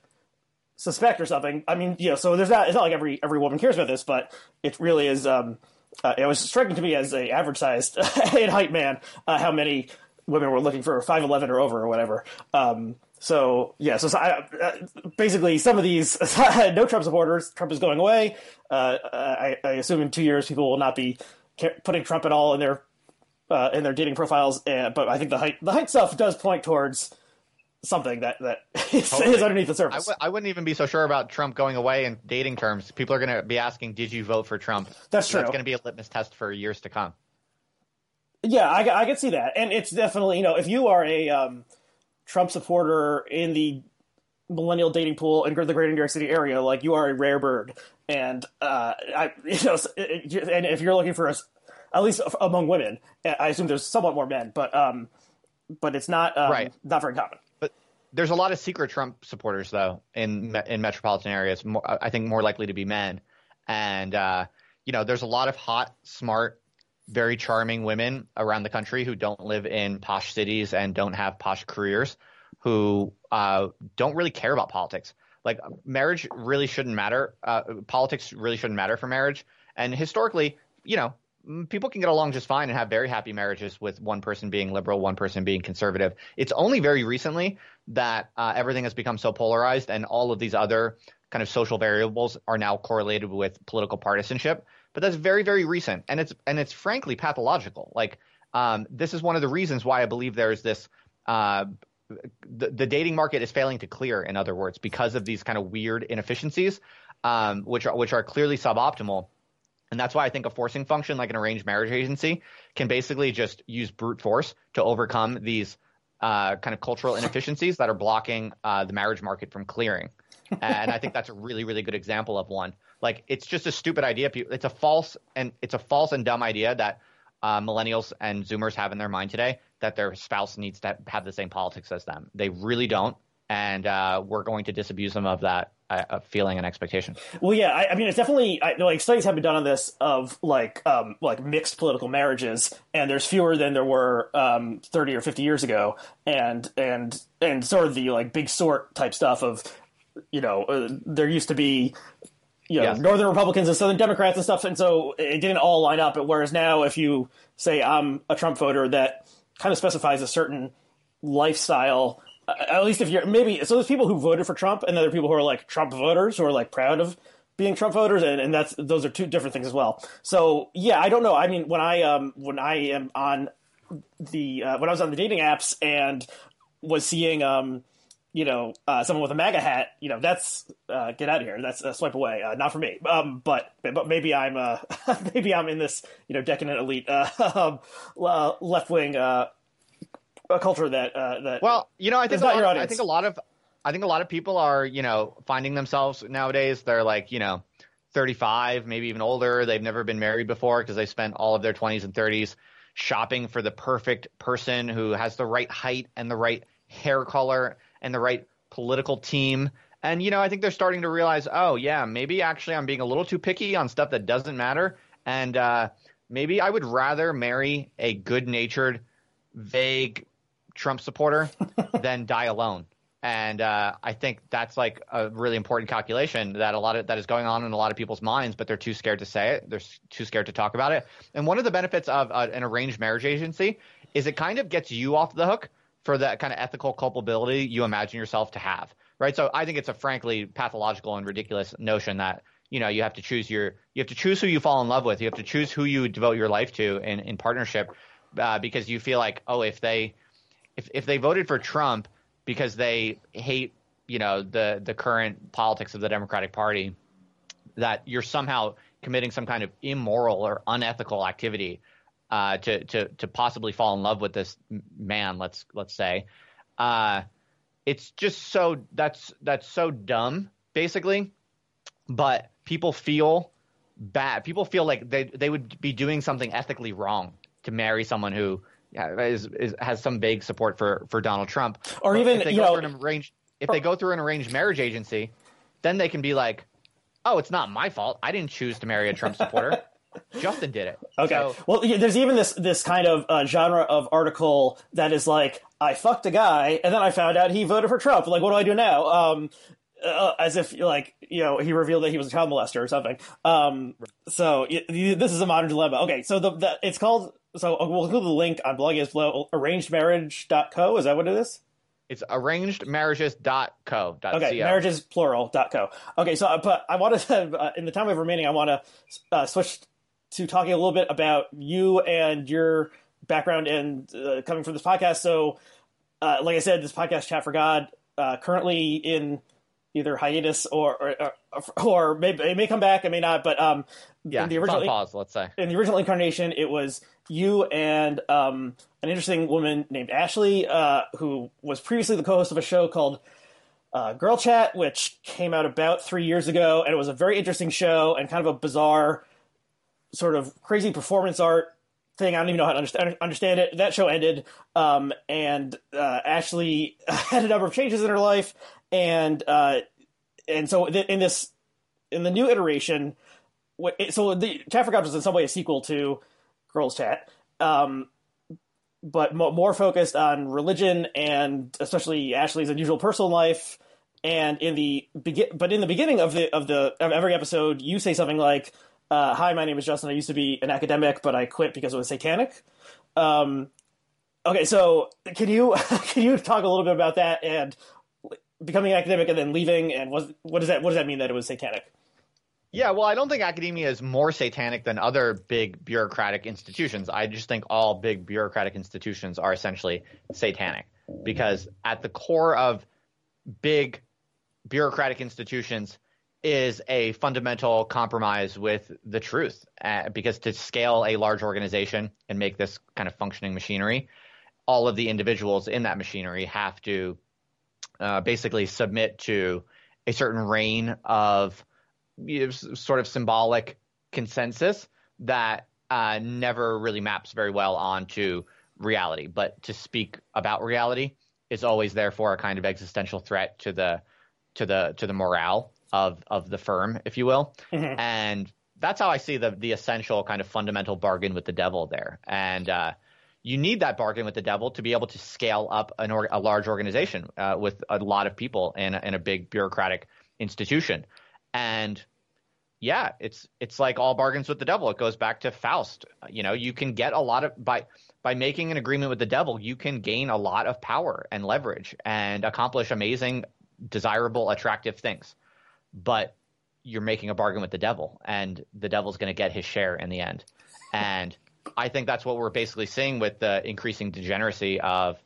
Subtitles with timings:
[0.77, 1.65] suspect or something.
[1.67, 3.89] I mean, you know, so there's not it's not like every every woman cares about
[3.89, 5.27] this, but it really is.
[5.27, 5.59] Um,
[6.05, 7.97] uh, it was striking to me as a average sized
[8.37, 9.89] in height man uh, how many
[10.27, 12.25] women were looking for five eleven or over or whatever.
[12.53, 14.77] Um, so yeah, so, so I, uh,
[15.17, 17.51] basically some of these no Trump supporters.
[17.53, 18.37] Trump is going away.
[18.71, 21.19] Uh, I, I, assume in two years people will not be
[21.85, 22.83] putting Trump at all in their
[23.51, 24.67] uh, in their dating profiles.
[24.67, 27.15] Uh, but I think the height the height stuff does point towards
[27.85, 28.59] something that that
[28.93, 29.37] is, totally.
[29.37, 30.09] is underneath the surface.
[30.09, 32.91] I w- I wouldn't even be so sure about Trump going away in dating terms.
[32.91, 35.41] People are going to be asking, "Did you vote for Trump?" That's true.
[35.41, 37.13] It's going to be a litmus test for years to come.
[38.43, 41.29] Yeah, I, I can see that, and it's definitely you know if you are a
[41.31, 41.65] um,
[42.27, 43.83] Trump supporter in the
[44.49, 47.39] millennial dating pool in the greater New York City area, like you are a rare
[47.39, 47.75] bird,
[48.09, 51.35] and uh, I you know, and if you're looking for a,
[51.93, 55.09] at least among women, I assume there's somewhat more men, but um,
[55.81, 56.73] but it's not um, right.
[56.85, 57.39] not very common.
[57.61, 57.73] But
[58.13, 61.65] there's a lot of secret Trump supporters though in in metropolitan areas.
[61.65, 63.21] More, I think more likely to be men,
[63.67, 64.47] and uh,
[64.85, 66.61] you know, there's a lot of hot, smart
[67.09, 71.39] very charming women around the country who don't live in posh cities and don't have
[71.39, 72.17] posh careers,
[72.61, 75.15] who uh, don't really care about politics.
[75.45, 77.35] Like marriage really shouldn't matter.
[77.43, 79.47] Uh, politics really shouldn't matter for marriage.
[79.77, 81.15] And historically, you know,
[81.69, 84.73] people can get along just fine and have very happy marriages with one person being
[84.73, 86.15] liberal, one person being conservative.
[86.37, 87.59] It's only very recently
[87.89, 90.99] that uh, everything has become so polarized and all of these other
[91.31, 94.67] kind of social variables are now correlated with political partisanship.
[94.93, 97.93] But that's very very recent and it's and it's frankly pathological.
[97.95, 98.19] Like
[98.55, 100.89] um, this is one of the reasons why i believe there's this
[101.27, 101.67] uh,
[102.49, 105.59] the, the dating market is failing to clear in other words because of these kind
[105.59, 106.81] of weird inefficiencies
[107.25, 109.27] um, which are which are clearly suboptimal
[109.91, 112.43] and that's why I think a forcing function like an arranged marriage agency
[112.75, 115.77] can basically just use brute force to overcome these
[116.21, 120.11] uh, kind of cultural inefficiencies that are blocking uh, the marriage market from clearing.
[120.63, 122.75] and I think that's a really, really good example of one.
[123.01, 124.31] Like it's just a stupid idea.
[124.35, 127.01] It's a false and it's a false and dumb idea that
[127.43, 131.25] uh, millennials and Zoomers have in their mind today that their spouse needs to have
[131.25, 132.31] the same politics as them.
[132.35, 133.17] They really don't,
[133.49, 137.17] and uh, we're going to disabuse them of that uh, feeling and expectation.
[137.41, 139.93] Well, yeah, I, I mean, it's definitely I, like studies have been done on this
[140.01, 145.17] of like um, like mixed political marriages, and there's fewer than there were um, 30
[145.17, 149.43] or 50 years ago, and and and sort of the like big sort type stuff
[149.43, 149.63] of
[150.31, 151.95] you know uh, there used to be
[152.69, 152.99] you know, yes.
[152.99, 156.19] Northern Republicans and Southern Democrats and stuff, and so it didn't all line up.
[156.19, 159.27] Whereas now, if you say I'm a Trump voter, that
[159.59, 160.71] kind of specifies a certain
[161.23, 162.23] lifestyle.
[162.49, 165.11] Uh, at least if you're maybe so, there's people who voted for Trump, and are
[165.11, 167.17] people who are like Trump voters who are like proud of
[167.59, 170.03] being Trump voters, and, and that's those are two different things as well.
[170.23, 171.37] So yeah, I don't know.
[171.37, 173.51] I mean, when I um when I am on
[174.19, 176.27] the uh, when I was on the dating apps and
[176.81, 177.85] was seeing um
[178.33, 181.47] you know, uh, someone with a MAGA hat, you know, that's uh, get out of
[181.47, 181.61] here.
[181.61, 182.43] That's a swipe away.
[182.43, 182.99] Uh, not for me.
[183.09, 184.79] Um, but but maybe I'm uh,
[185.35, 187.81] maybe I'm in this you know decadent elite uh, um,
[188.61, 189.17] left wing
[190.51, 191.63] uh, culture that that.
[191.63, 193.39] Well, you know, I think lot, I think a lot of
[193.85, 196.83] I think a lot of people are you know finding themselves nowadays.
[196.83, 197.63] They're like you know.
[198.15, 199.67] 35, maybe even older.
[199.67, 202.57] They've never been married before because they spent all of their 20s and 30s
[202.95, 207.77] shopping for the perfect person who has the right height and the right hair color
[208.03, 209.71] and the right political team.
[210.03, 213.01] And, you know, I think they're starting to realize, oh, yeah, maybe actually I'm being
[213.01, 214.97] a little too picky on stuff that doesn't matter.
[215.27, 215.91] And uh,
[216.29, 219.01] maybe I would rather marry a good natured,
[219.55, 220.27] vague
[220.79, 221.51] Trump supporter
[222.01, 222.87] then die alone.
[223.21, 227.19] And uh, I think that's like a really important calculation that a lot of that
[227.19, 229.55] is going on in a lot of people's minds, but they're too scared to say
[229.55, 229.69] it.
[229.69, 231.07] They're too scared to talk about it.
[231.35, 233.81] And one of the benefits of uh, an arranged marriage agency
[234.15, 235.69] is it kind of gets you off the hook
[236.05, 239.35] for that kind of ethical culpability you imagine yourself to have, right?
[239.35, 243.15] So I think it's a frankly pathological and ridiculous notion that you know you have
[243.15, 245.35] to choose your you have to choose who you fall in love with, you have
[245.35, 247.91] to choose who you devote your life to in in partnership,
[248.39, 250.15] uh, because you feel like oh if they
[250.79, 252.09] if if they voted for Trump
[252.45, 253.75] because they hate
[254.07, 256.95] you know the the current politics of the Democratic Party,
[257.77, 261.81] that you're somehow committing some kind of immoral or unethical activity
[262.31, 264.57] uh, to to to possibly fall in love with this
[264.97, 265.37] man.
[265.37, 266.27] Let's let's say,
[266.79, 267.23] uh,
[267.85, 271.33] it's just so that's that's so dumb, basically.
[272.09, 273.51] But people feel
[273.97, 274.45] bad.
[274.45, 277.33] People feel like they they would be doing something ethically wrong
[277.65, 278.63] to marry someone who
[278.93, 282.77] is, is has some vague support for for Donald Trump, or but even you know,
[282.77, 285.31] arranged if they go through an arranged marriage agency,
[285.83, 286.65] then they can be like,
[287.25, 288.19] "Oh, it's not my fault.
[288.23, 289.83] I didn't choose to marry a Trump supporter."
[290.41, 290.99] Justin did it.
[291.19, 291.35] Okay.
[291.35, 295.63] So, well, there's even this this kind of uh, genre of article that is like,
[295.81, 298.27] I fucked a guy, and then I found out he voted for Trump.
[298.27, 299.07] Like, what do I do now?
[299.07, 299.51] Um,
[300.05, 302.89] uh, as if like you know he revealed that he was a child molester or
[302.89, 303.17] something.
[303.45, 303.95] Um,
[304.29, 306.03] so this is a modern dilemma.
[306.03, 307.33] Okay, so the, the it's called.
[307.57, 309.49] So we'll include the link on blog is below.
[309.53, 310.97] Arrangedmarriage.co.
[310.97, 311.61] Is that what it is?
[312.09, 314.19] It's arrangedmarriages.co.
[314.25, 315.51] Okay, marriages plural.
[315.51, 315.91] co.
[316.17, 318.51] Okay, so uh, but I want to uh, in the time we have remaining, I
[318.51, 318.83] want to
[319.31, 319.81] uh, switch
[320.33, 322.91] to talking a little bit about you and your
[323.27, 325.17] background and uh, coming from this podcast.
[325.17, 325.59] So,
[326.23, 329.41] uh, like I said, this podcast, Chat for God, uh, currently in
[329.95, 333.45] either hiatus or or, or, or maybe it may come back, it may not.
[333.45, 333.85] But um,
[334.25, 338.21] yeah, in the original pause, let's say in the original incarnation, it was you and
[338.29, 342.89] um, an interesting woman named Ashley, uh, who was previously the co-host of a show
[342.89, 343.21] called
[343.93, 347.39] uh, Girl Chat, which came out about three years ago, and it was a very
[347.39, 349.25] interesting show and kind of a bizarre,
[350.13, 351.75] sort of crazy performance art
[352.19, 352.35] thing.
[352.35, 353.77] I don't even know how to understand, understand it.
[353.77, 358.55] That show ended, um, and uh, Ashley had a number of changes in her life,
[358.93, 359.81] and uh,
[360.47, 361.51] and so in this
[362.11, 363.17] in the new iteration,
[364.11, 366.21] so the Chat for was in some way a sequel to
[366.73, 367.31] Girls Chat.
[367.61, 368.09] Um,
[369.03, 373.79] but more focused on religion and especially Ashley's unusual personal life.
[374.25, 377.81] And in the begin, but in the beginning of the of the of every episode,
[377.81, 378.73] you say something like,
[379.13, 380.11] uh, "Hi, my name is Justin.
[380.11, 382.65] I used to be an academic, but I quit because it was satanic."
[383.17, 383.69] Um,
[384.45, 387.77] okay, so can you can you talk a little bit about that and
[388.65, 391.21] becoming an academic and then leaving, and what what does that what does that mean
[391.21, 391.85] that it was satanic?
[392.71, 397.09] Yeah, well, I don't think academia is more satanic than other big bureaucratic institutions.
[397.09, 400.05] I just think all big bureaucratic institutions are essentially
[400.35, 400.87] satanic
[401.25, 402.85] because at the core of
[403.63, 404.03] big
[404.69, 405.99] bureaucratic institutions
[406.43, 409.65] is a fundamental compromise with the truth.
[409.83, 414.09] Uh, because to scale a large organization and make this kind of functioning machinery,
[414.67, 417.17] all of the individuals in that machinery have to
[417.99, 419.65] uh, basically submit to
[420.07, 421.65] a certain reign of
[422.25, 423.79] you know, sort of symbolic
[424.13, 424.89] consensus
[425.21, 428.45] that uh, never really maps very well onto
[428.79, 429.27] reality.
[429.27, 431.13] But to speak about reality
[431.51, 434.03] is always therefore a kind of existential threat to the
[434.55, 437.55] to the to the morale of of the firm, if you will.
[437.73, 437.99] Mm-hmm.
[437.99, 441.87] And that's how I see the the essential kind of fundamental bargain with the devil
[441.87, 442.21] there.
[442.27, 442.93] And uh,
[443.43, 446.29] you need that bargain with the devil to be able to scale up an or,
[446.31, 450.07] a large organization uh, with a lot of people in in a big bureaucratic
[450.39, 451.07] institution.
[451.55, 452.03] And
[452.81, 454.89] yeah, it's it's like all bargains with the devil.
[454.91, 456.05] It goes back to Faust.
[456.29, 457.87] You know, you can get a lot of by
[458.23, 461.45] by making an agreement with the devil, you can gain a lot of power and
[461.45, 463.45] leverage and accomplish amazing,
[463.89, 465.35] desirable, attractive things.
[465.95, 466.37] But
[466.83, 469.97] you're making a bargain with the devil, and the devil's going to get his share
[469.97, 470.45] in the end.
[470.93, 471.37] And
[471.77, 475.23] I think that's what we're basically seeing with the increasing degeneracy of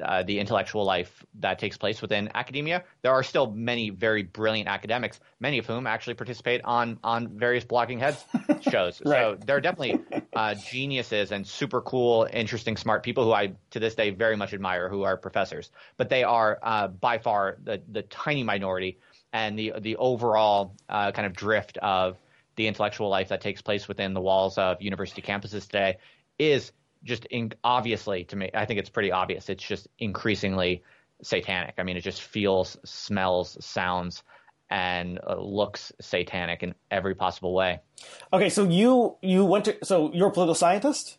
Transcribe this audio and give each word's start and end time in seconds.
uh, 0.00 0.22
the 0.22 0.38
intellectual 0.38 0.84
life 0.84 1.24
that 1.40 1.58
takes 1.58 1.76
place 1.76 2.02
within 2.02 2.30
academia. 2.34 2.84
There 3.02 3.12
are 3.12 3.22
still 3.22 3.50
many 3.50 3.90
very 3.90 4.22
brilliant 4.22 4.68
academics, 4.68 5.20
many 5.40 5.58
of 5.58 5.66
whom 5.66 5.86
actually 5.86 6.14
participate 6.14 6.60
on 6.64 6.98
on 7.04 7.28
various 7.38 7.64
Bloggingheads 7.64 8.24
shows. 8.70 9.02
right. 9.04 9.38
So 9.38 9.38
there 9.44 9.56
are 9.56 9.60
definitely 9.60 10.00
uh, 10.34 10.54
geniuses 10.54 11.32
and 11.32 11.46
super 11.46 11.80
cool, 11.80 12.28
interesting, 12.32 12.76
smart 12.76 13.02
people 13.02 13.24
who 13.24 13.32
I 13.32 13.52
to 13.70 13.80
this 13.80 13.94
day 13.94 14.10
very 14.10 14.36
much 14.36 14.52
admire 14.52 14.88
who 14.88 15.02
are 15.02 15.16
professors. 15.16 15.70
But 15.96 16.08
they 16.08 16.24
are 16.24 16.58
uh, 16.62 16.88
by 16.88 17.18
far 17.18 17.58
the 17.62 17.82
the 17.90 18.02
tiny 18.02 18.42
minority, 18.42 18.98
and 19.32 19.58
the 19.58 19.74
the 19.78 19.96
overall 19.96 20.76
uh, 20.88 21.12
kind 21.12 21.26
of 21.26 21.34
drift 21.34 21.78
of 21.78 22.18
the 22.56 22.66
intellectual 22.66 23.08
life 23.08 23.28
that 23.28 23.40
takes 23.40 23.62
place 23.62 23.88
within 23.88 24.12
the 24.12 24.20
walls 24.20 24.58
of 24.58 24.82
university 24.82 25.22
campuses 25.22 25.66
today 25.66 25.96
is 26.38 26.72
just 27.04 27.24
in, 27.26 27.52
obviously 27.64 28.24
to 28.24 28.36
me, 28.36 28.50
I 28.54 28.64
think 28.64 28.80
it's 28.80 28.90
pretty 28.90 29.12
obvious. 29.12 29.48
It's 29.48 29.64
just 29.64 29.88
increasingly 29.98 30.82
satanic. 31.22 31.74
I 31.78 31.82
mean, 31.82 31.96
it 31.96 32.02
just 32.02 32.22
feels, 32.22 32.76
smells, 32.84 33.56
sounds, 33.64 34.22
and 34.70 35.18
uh, 35.26 35.36
looks 35.40 35.92
satanic 36.00 36.62
in 36.62 36.74
every 36.90 37.14
possible 37.14 37.54
way. 37.54 37.80
Okay, 38.32 38.48
so 38.48 38.64
you 38.64 39.16
you 39.20 39.44
went 39.44 39.64
to 39.64 39.76
so 39.82 40.12
you're 40.14 40.28
a 40.28 40.32
political 40.32 40.54
scientist. 40.54 41.18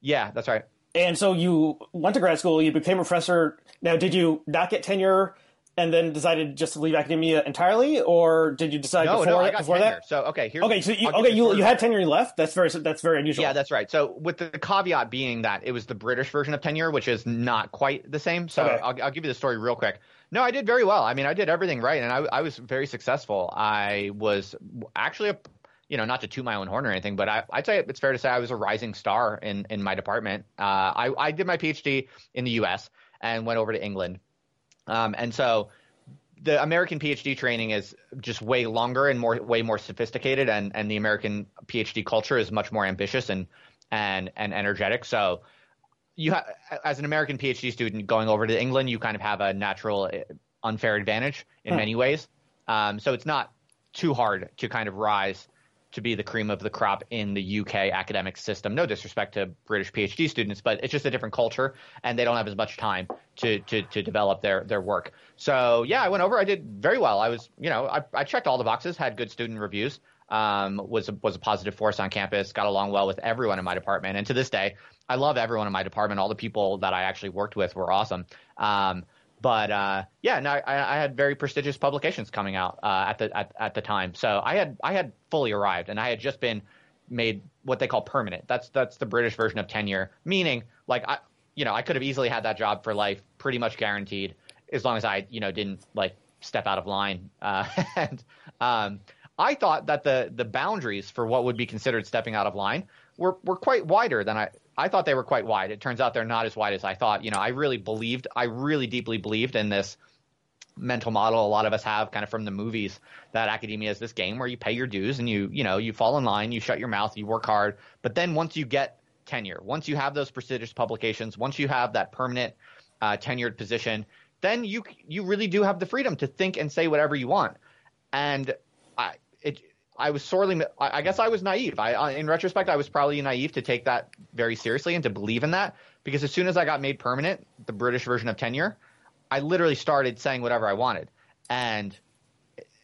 Yeah, 0.00 0.30
that's 0.30 0.48
right. 0.48 0.64
And 0.94 1.18
so 1.18 1.34
you 1.34 1.78
went 1.92 2.14
to 2.14 2.20
grad 2.20 2.38
school. 2.38 2.62
You 2.62 2.72
became 2.72 2.98
a 2.98 3.02
professor. 3.02 3.58
Now, 3.82 3.96
did 3.96 4.14
you 4.14 4.42
not 4.46 4.70
get 4.70 4.82
tenure 4.82 5.34
and 5.76 5.92
then 5.92 6.12
decided 6.12 6.56
just 6.56 6.72
to 6.72 6.80
leave 6.80 6.94
academia 6.94 7.42
entirely, 7.44 8.00
or 8.00 8.52
did 8.52 8.72
you 8.72 8.78
decide 8.78 9.06
no, 9.06 9.18
before, 9.18 9.26
no, 9.26 9.40
I 9.40 9.50
got 9.50 9.58
before 9.58 9.76
tenure. 9.76 9.90
that? 9.90 10.08
So 10.08 10.22
okay, 10.24 10.48
here. 10.48 10.62
Okay, 10.62 10.80
so 10.80 10.92
you, 10.92 11.10
okay, 11.10 11.30
you 11.30 11.54
you 11.54 11.62
had 11.62 11.78
tenure 11.78 12.06
left. 12.06 12.36
That's 12.36 12.54
very 12.54 12.70
that's 12.70 13.02
very 13.02 13.20
unusual. 13.20 13.42
Yeah, 13.42 13.52
that's 13.52 13.70
right. 13.70 13.90
So 13.90 14.16
with 14.18 14.38
the 14.38 14.50
caveat 14.50 15.10
being 15.10 15.42
that 15.42 15.62
it 15.64 15.72
was 15.72 15.86
the 15.86 15.94
British 15.94 16.30
version 16.30 16.54
of 16.54 16.60
tenure, 16.60 16.90
which 16.90 17.08
is 17.08 17.26
not 17.26 17.72
quite 17.72 18.10
the 18.10 18.18
same. 18.18 18.48
So 18.48 18.64
okay. 18.64 18.78
I'll, 18.82 19.02
I'll 19.04 19.10
give 19.10 19.24
you 19.24 19.30
the 19.30 19.34
story 19.34 19.58
real 19.58 19.76
quick. 19.76 20.00
No, 20.30 20.42
I 20.42 20.50
did 20.50 20.66
very 20.66 20.82
well. 20.82 21.04
I 21.04 21.14
mean, 21.14 21.26
I 21.26 21.34
did 21.34 21.48
everything 21.48 21.80
right, 21.80 22.02
and 22.02 22.12
I, 22.12 22.38
I 22.38 22.42
was 22.42 22.56
very 22.56 22.86
successful. 22.86 23.52
I 23.54 24.10
was 24.14 24.54
actually 24.96 25.30
a 25.30 25.38
you 25.88 25.96
know, 25.96 26.04
not 26.04 26.20
to 26.20 26.26
toot 26.26 26.44
my 26.44 26.56
own 26.56 26.66
horn 26.66 26.84
or 26.84 26.90
anything, 26.90 27.14
but 27.14 27.28
I, 27.28 27.44
would 27.54 27.64
say 27.64 27.78
it's 27.78 28.00
fair 28.00 28.12
to 28.12 28.18
say 28.18 28.28
I 28.28 28.40
was 28.40 28.50
a 28.50 28.56
rising 28.56 28.92
star 28.92 29.38
in, 29.40 29.66
in 29.70 29.82
my 29.82 29.94
department. 29.94 30.44
Uh, 30.58 30.62
I, 30.62 31.12
I 31.16 31.30
did 31.30 31.46
my 31.46 31.56
PhD 31.56 32.08
in 32.34 32.44
the 32.44 32.50
U.S. 32.52 32.90
and 33.20 33.46
went 33.46 33.58
over 33.58 33.72
to 33.72 33.82
England, 33.82 34.18
um, 34.86 35.14
and 35.18 35.34
so 35.34 35.68
the 36.42 36.62
American 36.62 36.98
PhD 36.98 37.36
training 37.36 37.70
is 37.70 37.94
just 38.20 38.42
way 38.42 38.66
longer 38.66 39.08
and 39.08 39.18
more 39.18 39.40
way 39.42 39.62
more 39.62 39.78
sophisticated, 39.78 40.48
and 40.48 40.72
and 40.74 40.90
the 40.90 40.96
American 40.96 41.46
PhD 41.66 42.04
culture 42.04 42.38
is 42.38 42.52
much 42.52 42.70
more 42.72 42.84
ambitious 42.84 43.30
and 43.30 43.46
and 43.90 44.30
and 44.36 44.52
energetic. 44.52 45.04
So 45.04 45.40
you 46.14 46.32
ha- 46.32 46.46
as 46.84 46.98
an 46.98 47.04
American 47.04 47.38
PhD 47.38 47.72
student 47.72 48.06
going 48.06 48.28
over 48.28 48.46
to 48.46 48.60
England, 48.60 48.90
you 48.90 48.98
kind 48.98 49.14
of 49.14 49.22
have 49.22 49.40
a 49.40 49.52
natural 49.52 50.04
uh, 50.04 50.34
unfair 50.62 50.96
advantage 50.96 51.46
in 51.64 51.74
hmm. 51.74 51.78
many 51.78 51.94
ways. 51.94 52.28
Um, 52.68 52.98
so 52.98 53.12
it's 53.12 53.26
not 53.26 53.52
too 53.92 54.12
hard 54.12 54.50
to 54.58 54.68
kind 54.68 54.88
of 54.88 54.94
rise 54.94 55.48
to 55.92 56.00
be 56.00 56.14
the 56.14 56.22
cream 56.22 56.50
of 56.50 56.58
the 56.58 56.70
crop 56.70 57.04
in 57.10 57.34
the 57.34 57.60
UK 57.60 57.74
academic 57.74 58.36
system. 58.36 58.74
No 58.74 58.86
disrespect 58.86 59.34
to 59.34 59.46
British 59.66 59.92
PhD 59.92 60.28
students, 60.28 60.60
but 60.60 60.80
it's 60.82 60.92
just 60.92 61.06
a 61.06 61.10
different 61.10 61.32
culture, 61.32 61.74
and 62.02 62.18
they 62.18 62.24
don't 62.24 62.36
have 62.36 62.48
as 62.48 62.56
much 62.56 62.76
time 62.76 63.08
to 63.36 63.60
to, 63.60 63.82
to 63.82 64.02
develop 64.02 64.42
their 64.42 64.64
their 64.64 64.80
work. 64.80 65.12
So 65.36 65.84
yeah, 65.84 66.02
I 66.02 66.08
went 66.08 66.22
over. 66.22 66.38
I 66.38 66.44
did 66.44 66.64
very 66.80 66.98
well. 66.98 67.20
I 67.20 67.28
was, 67.28 67.50
you 67.58 67.70
know, 67.70 67.86
I, 67.86 68.02
I 68.12 68.24
checked 68.24 68.46
all 68.46 68.58
the 68.58 68.64
boxes, 68.64 68.96
had 68.96 69.16
good 69.16 69.30
student 69.30 69.58
reviews, 69.58 70.00
um, 70.28 70.80
was 70.88 71.08
a, 71.08 71.12
was 71.22 71.36
a 71.36 71.38
positive 71.38 71.74
force 71.74 72.00
on 72.00 72.10
campus, 72.10 72.52
got 72.52 72.66
along 72.66 72.90
well 72.90 73.06
with 73.06 73.18
everyone 73.20 73.58
in 73.58 73.64
my 73.64 73.74
department, 73.74 74.16
and 74.16 74.26
to 74.26 74.34
this 74.34 74.50
day, 74.50 74.76
I 75.08 75.14
love 75.14 75.36
everyone 75.36 75.66
in 75.66 75.72
my 75.72 75.82
department. 75.82 76.20
All 76.20 76.28
the 76.28 76.34
people 76.34 76.78
that 76.78 76.92
I 76.92 77.02
actually 77.02 77.30
worked 77.30 77.56
with 77.56 77.76
were 77.76 77.92
awesome. 77.92 78.26
Um, 78.56 79.04
but 79.40 79.70
uh, 79.70 80.04
yeah, 80.22 80.40
no, 80.40 80.50
I, 80.50 80.94
I, 80.94 80.96
had 80.96 81.16
very 81.16 81.34
prestigious 81.34 81.76
publications 81.76 82.30
coming 82.30 82.56
out 82.56 82.78
uh, 82.82 83.06
at 83.08 83.18
the 83.18 83.36
at, 83.36 83.52
at 83.58 83.74
the 83.74 83.82
time. 83.82 84.14
So 84.14 84.40
I 84.42 84.56
had 84.56 84.76
I 84.82 84.92
had 84.92 85.12
fully 85.30 85.52
arrived, 85.52 85.88
and 85.88 86.00
I 86.00 86.08
had 86.08 86.20
just 86.20 86.40
been 86.40 86.62
made 87.08 87.42
what 87.62 87.78
they 87.78 87.86
call 87.86 88.02
permanent. 88.02 88.48
That's 88.48 88.70
that's 88.70 88.96
the 88.96 89.06
British 89.06 89.36
version 89.36 89.58
of 89.58 89.68
tenure, 89.68 90.10
meaning 90.24 90.64
like 90.86 91.04
I 91.06 91.18
you 91.54 91.64
know 91.64 91.74
I 91.74 91.82
could 91.82 91.96
have 91.96 92.02
easily 92.02 92.28
had 92.28 92.44
that 92.44 92.56
job 92.56 92.82
for 92.82 92.94
life, 92.94 93.22
pretty 93.38 93.58
much 93.58 93.76
guaranteed, 93.76 94.34
as 94.72 94.84
long 94.84 94.96
as 94.96 95.04
I 95.04 95.26
you 95.28 95.40
know 95.40 95.52
didn't 95.52 95.80
like 95.94 96.16
step 96.40 96.66
out 96.66 96.78
of 96.78 96.86
line. 96.86 97.30
Uh, 97.42 97.66
and 97.96 98.24
um, 98.60 99.00
I 99.38 99.54
thought 99.54 99.86
that 99.86 100.02
the 100.02 100.32
the 100.34 100.44
boundaries 100.44 101.10
for 101.10 101.26
what 101.26 101.44
would 101.44 101.56
be 101.56 101.66
considered 101.66 102.06
stepping 102.06 102.34
out 102.34 102.46
of 102.46 102.54
line 102.54 102.84
were 103.18 103.36
were 103.44 103.56
quite 103.56 103.86
wider 103.86 104.24
than 104.24 104.36
I 104.36 104.48
I 104.76 104.88
thought 104.88 105.06
they 105.06 105.14
were 105.14 105.24
quite 105.24 105.46
wide. 105.46 105.70
It 105.70 105.80
turns 105.80 106.00
out 106.00 106.12
they're 106.12 106.24
not 106.24 106.46
as 106.46 106.54
wide 106.54 106.74
as 106.74 106.84
I 106.84 106.94
thought. 106.94 107.24
You 107.24 107.30
know, 107.30 107.38
I 107.38 107.48
really 107.48 107.78
believed, 107.78 108.28
I 108.36 108.44
really 108.44 108.86
deeply 108.86 109.18
believed 109.18 109.56
in 109.56 109.68
this 109.68 109.96
mental 110.76 111.10
model 111.10 111.46
a 111.46 111.48
lot 111.48 111.64
of 111.64 111.72
us 111.72 111.82
have 111.82 112.10
kind 112.10 112.22
of 112.22 112.28
from 112.28 112.44
the 112.44 112.50
movies 112.50 113.00
that 113.32 113.48
academia 113.48 113.90
is 113.90 113.98
this 113.98 114.12
game 114.12 114.38
where 114.38 114.48
you 114.48 114.56
pay 114.56 114.72
your 114.72 114.86
dues 114.86 115.18
and 115.18 115.28
you 115.28 115.48
you 115.50 115.64
know 115.64 115.78
you 115.78 115.92
fall 115.92 116.18
in 116.18 116.24
line 116.24 116.52
you 116.52 116.60
shut 116.60 116.78
your 116.78 116.88
mouth 116.88 117.16
you 117.16 117.24
work 117.24 117.46
hard 117.46 117.78
but 118.02 118.14
then 118.14 118.34
once 118.34 118.56
you 118.56 118.66
get 118.66 119.00
tenure 119.24 119.58
once 119.62 119.88
you 119.88 119.96
have 119.96 120.12
those 120.12 120.30
prestigious 120.30 120.72
publications 120.72 121.38
once 121.38 121.58
you 121.58 121.66
have 121.66 121.94
that 121.94 122.12
permanent 122.12 122.52
uh, 123.00 123.16
tenured 123.16 123.56
position 123.56 124.04
then 124.42 124.64
you 124.64 124.82
you 125.08 125.24
really 125.24 125.46
do 125.46 125.62
have 125.62 125.78
the 125.78 125.86
freedom 125.86 126.14
to 126.14 126.26
think 126.26 126.58
and 126.58 126.70
say 126.70 126.88
whatever 126.88 127.16
you 127.16 127.26
want 127.26 127.56
and 128.12 128.54
i 128.98 129.14
it 129.40 129.62
I 129.98 130.10
was 130.10 130.22
sorely, 130.22 130.62
I 130.78 131.02
guess 131.02 131.18
I 131.18 131.28
was 131.28 131.42
naive. 131.42 131.78
I, 131.78 132.12
in 132.12 132.26
retrospect, 132.26 132.68
I 132.68 132.76
was 132.76 132.88
probably 132.88 133.20
naive 133.22 133.52
to 133.52 133.62
take 133.62 133.84
that 133.84 134.10
very 134.34 134.56
seriously 134.56 134.94
and 134.94 135.02
to 135.02 135.10
believe 135.10 135.42
in 135.42 135.50
that 135.52 135.76
because 136.04 136.22
as 136.22 136.30
soon 136.30 136.46
as 136.46 136.56
I 136.56 136.64
got 136.64 136.80
made 136.80 136.98
permanent, 136.98 137.46
the 137.66 137.72
British 137.72 138.04
version 138.04 138.28
of 138.28 138.36
tenure, 138.36 138.76
I 139.30 139.40
literally 139.40 139.74
started 139.74 140.18
saying 140.18 140.42
whatever 140.42 140.68
I 140.68 140.72
wanted, 140.72 141.10
and 141.50 141.98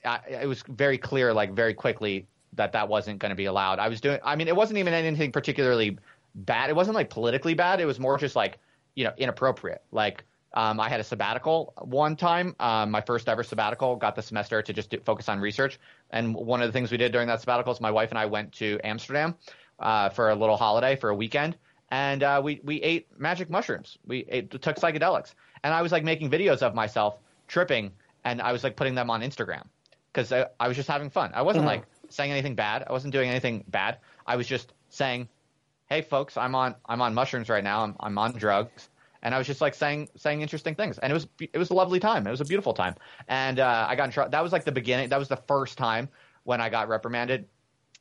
I, 0.04 0.20
it 0.42 0.48
was 0.48 0.62
very 0.68 0.98
clear, 0.98 1.32
like 1.32 1.52
very 1.52 1.74
quickly, 1.74 2.26
that 2.54 2.72
that 2.72 2.88
wasn't 2.88 3.18
going 3.18 3.30
to 3.30 3.36
be 3.36 3.44
allowed. 3.44 3.78
I 3.78 3.88
was 3.88 4.00
doing. 4.00 4.18
I 4.24 4.36
mean, 4.36 4.48
it 4.48 4.56
wasn't 4.56 4.78
even 4.78 4.92
anything 4.92 5.32
particularly 5.32 5.98
bad. 6.34 6.70
It 6.70 6.76
wasn't 6.76 6.96
like 6.96 7.10
politically 7.10 7.54
bad. 7.54 7.80
It 7.80 7.84
was 7.84 8.00
more 8.00 8.18
just 8.18 8.36
like 8.36 8.58
you 8.94 9.04
know 9.04 9.12
inappropriate. 9.16 9.82
Like 9.92 10.24
um, 10.54 10.80
I 10.80 10.88
had 10.88 11.00
a 11.00 11.04
sabbatical 11.04 11.72
one 11.80 12.16
time, 12.16 12.54
um, 12.60 12.90
my 12.90 13.00
first 13.00 13.28
ever 13.28 13.42
sabbatical. 13.42 13.96
Got 13.96 14.16
the 14.16 14.22
semester 14.22 14.60
to 14.62 14.72
just 14.72 14.90
do, 14.90 15.00
focus 15.00 15.28
on 15.28 15.40
research. 15.40 15.78
And 16.10 16.34
one 16.34 16.60
of 16.60 16.68
the 16.68 16.72
things 16.72 16.90
we 16.90 16.98
did 16.98 17.12
during 17.12 17.28
that 17.28 17.40
sabbatical 17.40 17.72
is 17.72 17.80
my 17.80 17.90
wife 17.90 18.10
and 18.10 18.18
I 18.18 18.26
went 18.26 18.52
to 18.54 18.78
Amsterdam 18.84 19.34
uh, 19.78 20.10
for 20.10 20.30
a 20.30 20.34
little 20.34 20.56
holiday 20.56 20.96
for 20.96 21.10
a 21.10 21.14
weekend, 21.14 21.56
and 21.90 22.22
uh, 22.22 22.40
we 22.42 22.60
we 22.64 22.80
ate 22.82 23.08
magic 23.18 23.50
mushrooms. 23.50 23.98
We 24.06 24.24
ate, 24.28 24.50
took 24.50 24.76
psychedelics, 24.76 25.34
and 25.62 25.74
I 25.74 25.82
was 25.82 25.92
like 25.92 26.04
making 26.04 26.30
videos 26.30 26.62
of 26.62 26.74
myself 26.74 27.18
tripping, 27.48 27.92
and 28.24 28.40
I 28.40 28.52
was 28.52 28.62
like 28.64 28.76
putting 28.76 28.94
them 28.94 29.10
on 29.10 29.22
Instagram 29.22 29.64
because 30.12 30.32
I, 30.32 30.46
I, 30.60 30.68
was 30.68 30.76
just 30.76 30.88
having 30.88 31.10
fun. 31.10 31.32
I 31.34 31.42
wasn't 31.42 31.62
mm-hmm. 31.62 31.80
like 31.80 31.86
saying 32.10 32.30
anything 32.30 32.54
bad. 32.54 32.84
I 32.86 32.92
wasn't 32.92 33.12
doing 33.12 33.28
anything 33.28 33.64
bad. 33.68 33.98
I 34.26 34.36
was 34.36 34.46
just 34.46 34.72
saying, 34.90 35.28
"Hey, 35.86 36.02
folks, 36.02 36.36
I'm 36.36 36.54
on 36.54 36.74
I'm 36.86 37.02
on 37.02 37.14
mushrooms 37.14 37.48
right 37.48 37.64
now. 37.64 37.82
I'm 37.82 37.96
I'm 37.98 38.18
on 38.18 38.32
drugs." 38.32 38.88
And 39.22 39.34
I 39.34 39.38
was 39.38 39.46
just 39.46 39.60
like 39.60 39.74
saying 39.74 40.08
saying 40.16 40.40
interesting 40.42 40.74
things, 40.74 40.98
and 40.98 41.10
it 41.10 41.14
was 41.14 41.28
it 41.38 41.56
was 41.56 41.70
a 41.70 41.74
lovely 41.74 42.00
time. 42.00 42.26
It 42.26 42.30
was 42.30 42.40
a 42.40 42.44
beautiful 42.44 42.74
time, 42.74 42.94
and 43.28 43.60
uh, 43.60 43.86
I 43.88 43.94
got 43.94 44.04
in 44.04 44.10
trouble. 44.10 44.30
That 44.30 44.42
was 44.42 44.52
like 44.52 44.64
the 44.64 44.72
beginning. 44.72 45.08
That 45.10 45.18
was 45.18 45.28
the 45.28 45.36
first 45.36 45.78
time 45.78 46.08
when 46.44 46.60
I 46.60 46.68
got 46.68 46.88
reprimanded 46.88 47.46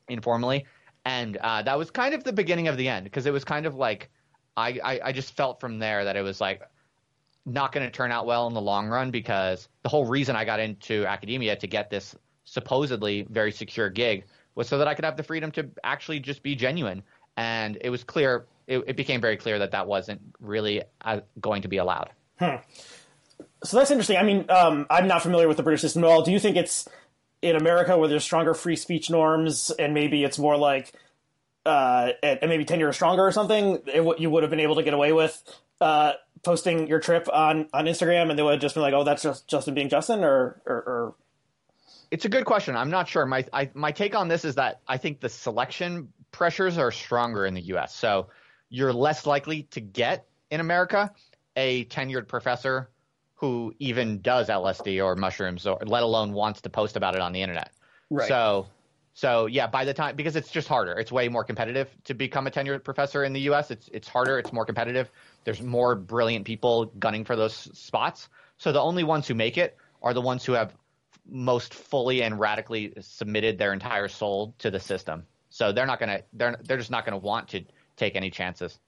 informally, 0.07 0.65
and 1.05 1.37
uh, 1.37 1.61
that 1.61 1.77
was 1.77 1.91
kind 1.91 2.15
of 2.15 2.23
the 2.23 2.33
beginning 2.33 2.67
of 2.67 2.77
the 2.77 2.87
end 2.87 3.03
because 3.03 3.25
it 3.25 3.33
was 3.33 3.43
kind 3.43 3.65
of 3.65 3.75
like 3.75 4.09
I, 4.57 4.79
I 4.83 4.99
I 5.05 5.11
just 5.11 5.35
felt 5.35 5.59
from 5.59 5.77
there 5.79 6.03
that 6.05 6.15
it 6.15 6.21
was 6.21 6.41
like 6.41 6.61
not 7.45 7.71
going 7.71 7.85
to 7.85 7.91
turn 7.91 8.11
out 8.11 8.25
well 8.25 8.47
in 8.47 8.53
the 8.53 8.61
long 8.61 8.87
run 8.87 9.11
because 9.11 9.67
the 9.83 9.89
whole 9.89 10.05
reason 10.05 10.35
I 10.35 10.45
got 10.45 10.59
into 10.59 11.05
academia 11.05 11.55
to 11.55 11.67
get 11.67 11.89
this 11.89 12.15
supposedly 12.45 13.25
very 13.29 13.51
secure 13.51 13.89
gig 13.89 14.25
was 14.55 14.67
so 14.67 14.77
that 14.77 14.87
I 14.87 14.93
could 14.93 15.05
have 15.05 15.17
the 15.17 15.23
freedom 15.23 15.51
to 15.51 15.69
actually 15.83 16.19
just 16.19 16.43
be 16.43 16.55
genuine. 16.55 17.01
And 17.37 17.77
it 17.81 17.89
was 17.89 18.03
clear, 18.03 18.45
it, 18.67 18.83
it 18.87 18.95
became 18.95 19.21
very 19.21 19.37
clear 19.37 19.59
that 19.59 19.71
that 19.71 19.87
wasn't 19.87 20.21
really 20.39 20.83
uh, 21.01 21.21
going 21.39 21.63
to 21.63 21.67
be 21.67 21.77
allowed. 21.77 22.09
Hmm. 22.39 22.57
So 23.63 23.77
that's 23.77 23.91
interesting. 23.91 24.17
I 24.17 24.23
mean, 24.23 24.45
um, 24.49 24.87
I'm 24.89 25.07
not 25.07 25.21
familiar 25.21 25.47
with 25.47 25.57
the 25.57 25.63
British 25.63 25.81
system 25.81 26.03
at 26.03 26.09
all. 26.09 26.23
Do 26.23 26.31
you 26.31 26.39
think 26.39 26.57
it's 26.57 26.87
in 27.41 27.55
America 27.55 27.97
where 27.97 28.07
there's 28.07 28.23
stronger 28.23 28.53
free 28.53 28.75
speech 28.75 29.09
norms 29.09 29.71
and 29.71 29.93
maybe 29.93 30.23
it's 30.23 30.39
more 30.39 30.57
like, 30.57 30.93
uh, 31.65 32.09
and 32.23 32.39
maybe 32.43 32.65
tenure 32.65 32.89
is 32.89 32.95
stronger 32.95 33.25
or 33.25 33.31
something, 33.31 33.79
it, 33.85 34.19
you 34.19 34.29
would 34.29 34.43
have 34.43 34.49
been 34.49 34.59
able 34.59 34.75
to 34.75 34.83
get 34.83 34.93
away 34.93 35.13
with 35.13 35.43
uh, 35.81 36.13
posting 36.43 36.87
your 36.87 36.99
trip 36.99 37.27
on 37.31 37.67
on 37.73 37.85
Instagram, 37.85 38.29
and 38.29 38.37
they 38.37 38.43
would 38.43 38.53
have 38.53 38.61
just 38.61 38.75
been 38.75 38.83
like, 38.83 38.93
"Oh, 38.93 39.03
that's 39.03 39.23
just 39.23 39.47
Justin 39.47 39.73
being 39.73 39.89
Justin," 39.89 40.23
or 40.23 40.61
or. 40.65 40.75
or... 40.75 41.15
It's 42.11 42.25
a 42.25 42.29
good 42.29 42.45
question. 42.45 42.75
I'm 42.75 42.89
not 42.89 43.07
sure. 43.07 43.25
My 43.25 43.45
I, 43.51 43.69
my 43.73 43.91
take 43.91 44.15
on 44.15 44.27
this 44.27 44.45
is 44.45 44.55
that 44.55 44.81
I 44.87 44.97
think 44.97 45.19
the 45.19 45.29
selection 45.29 46.11
pressures 46.31 46.77
are 46.77 46.91
stronger 46.91 47.45
in 47.45 47.53
the 47.53 47.61
U.S. 47.61 47.95
So 47.95 48.27
you're 48.71 48.93
less 48.93 49.27
likely 49.27 49.63
to 49.63 49.81
get 49.81 50.25
in 50.49 50.59
America 50.59 51.11
a 51.55 51.85
tenured 51.85 52.27
professor 52.27 52.89
who 53.35 53.73
even 53.77 54.21
does 54.21 54.47
LSD 54.47 55.03
or 55.03 55.15
mushrooms, 55.15 55.67
or 55.67 55.77
let 55.85 56.03
alone 56.03 56.31
wants 56.31 56.61
to 56.61 56.69
post 56.69 56.95
about 56.95 57.13
it 57.15 57.21
on 57.21 57.33
the 57.33 57.41
internet. 57.41 57.71
Right. 58.09 58.27
So 58.27 58.67
so 59.13 59.45
yeah, 59.45 59.67
by 59.67 59.83
the 59.83 59.93
time 59.93 60.15
because 60.15 60.35
it's 60.35 60.49
just 60.49 60.67
harder. 60.67 60.93
It's 60.93 61.11
way 61.11 61.27
more 61.27 61.43
competitive 61.43 61.89
to 62.05 62.13
become 62.13 62.47
a 62.47 62.51
tenured 62.51 62.83
professor 62.83 63.23
in 63.23 63.33
the 63.33 63.41
U.S. 63.41 63.69
It's 63.69 63.89
it's 63.93 64.07
harder. 64.07 64.39
It's 64.39 64.53
more 64.53 64.65
competitive. 64.65 65.09
There's 65.43 65.61
more 65.61 65.95
brilliant 65.95 66.45
people 66.45 66.85
gunning 66.97 67.25
for 67.25 67.35
those 67.35 67.53
spots. 67.53 68.29
So 68.57 68.71
the 68.71 68.81
only 68.81 69.03
ones 69.03 69.27
who 69.27 69.33
make 69.33 69.57
it 69.57 69.75
are 70.01 70.13
the 70.13 70.21
ones 70.21 70.45
who 70.45 70.53
have 70.53 70.73
most 71.29 71.73
fully 71.73 72.23
and 72.23 72.39
radically 72.39 72.93
submitted 73.01 73.57
their 73.57 73.73
entire 73.73 74.07
soul 74.07 74.55
to 74.59 74.71
the 74.71 74.79
system. 74.79 75.23
So 75.49 75.73
they're 75.73 75.85
not 75.85 75.99
gonna 75.99 76.21
they're 76.31 76.57
they're 76.63 76.77
just 76.77 76.91
not 76.91 77.03
gonna 77.03 77.17
want 77.17 77.49
to 77.49 77.65
take 77.95 78.15
any 78.15 78.29
chances. 78.29 78.79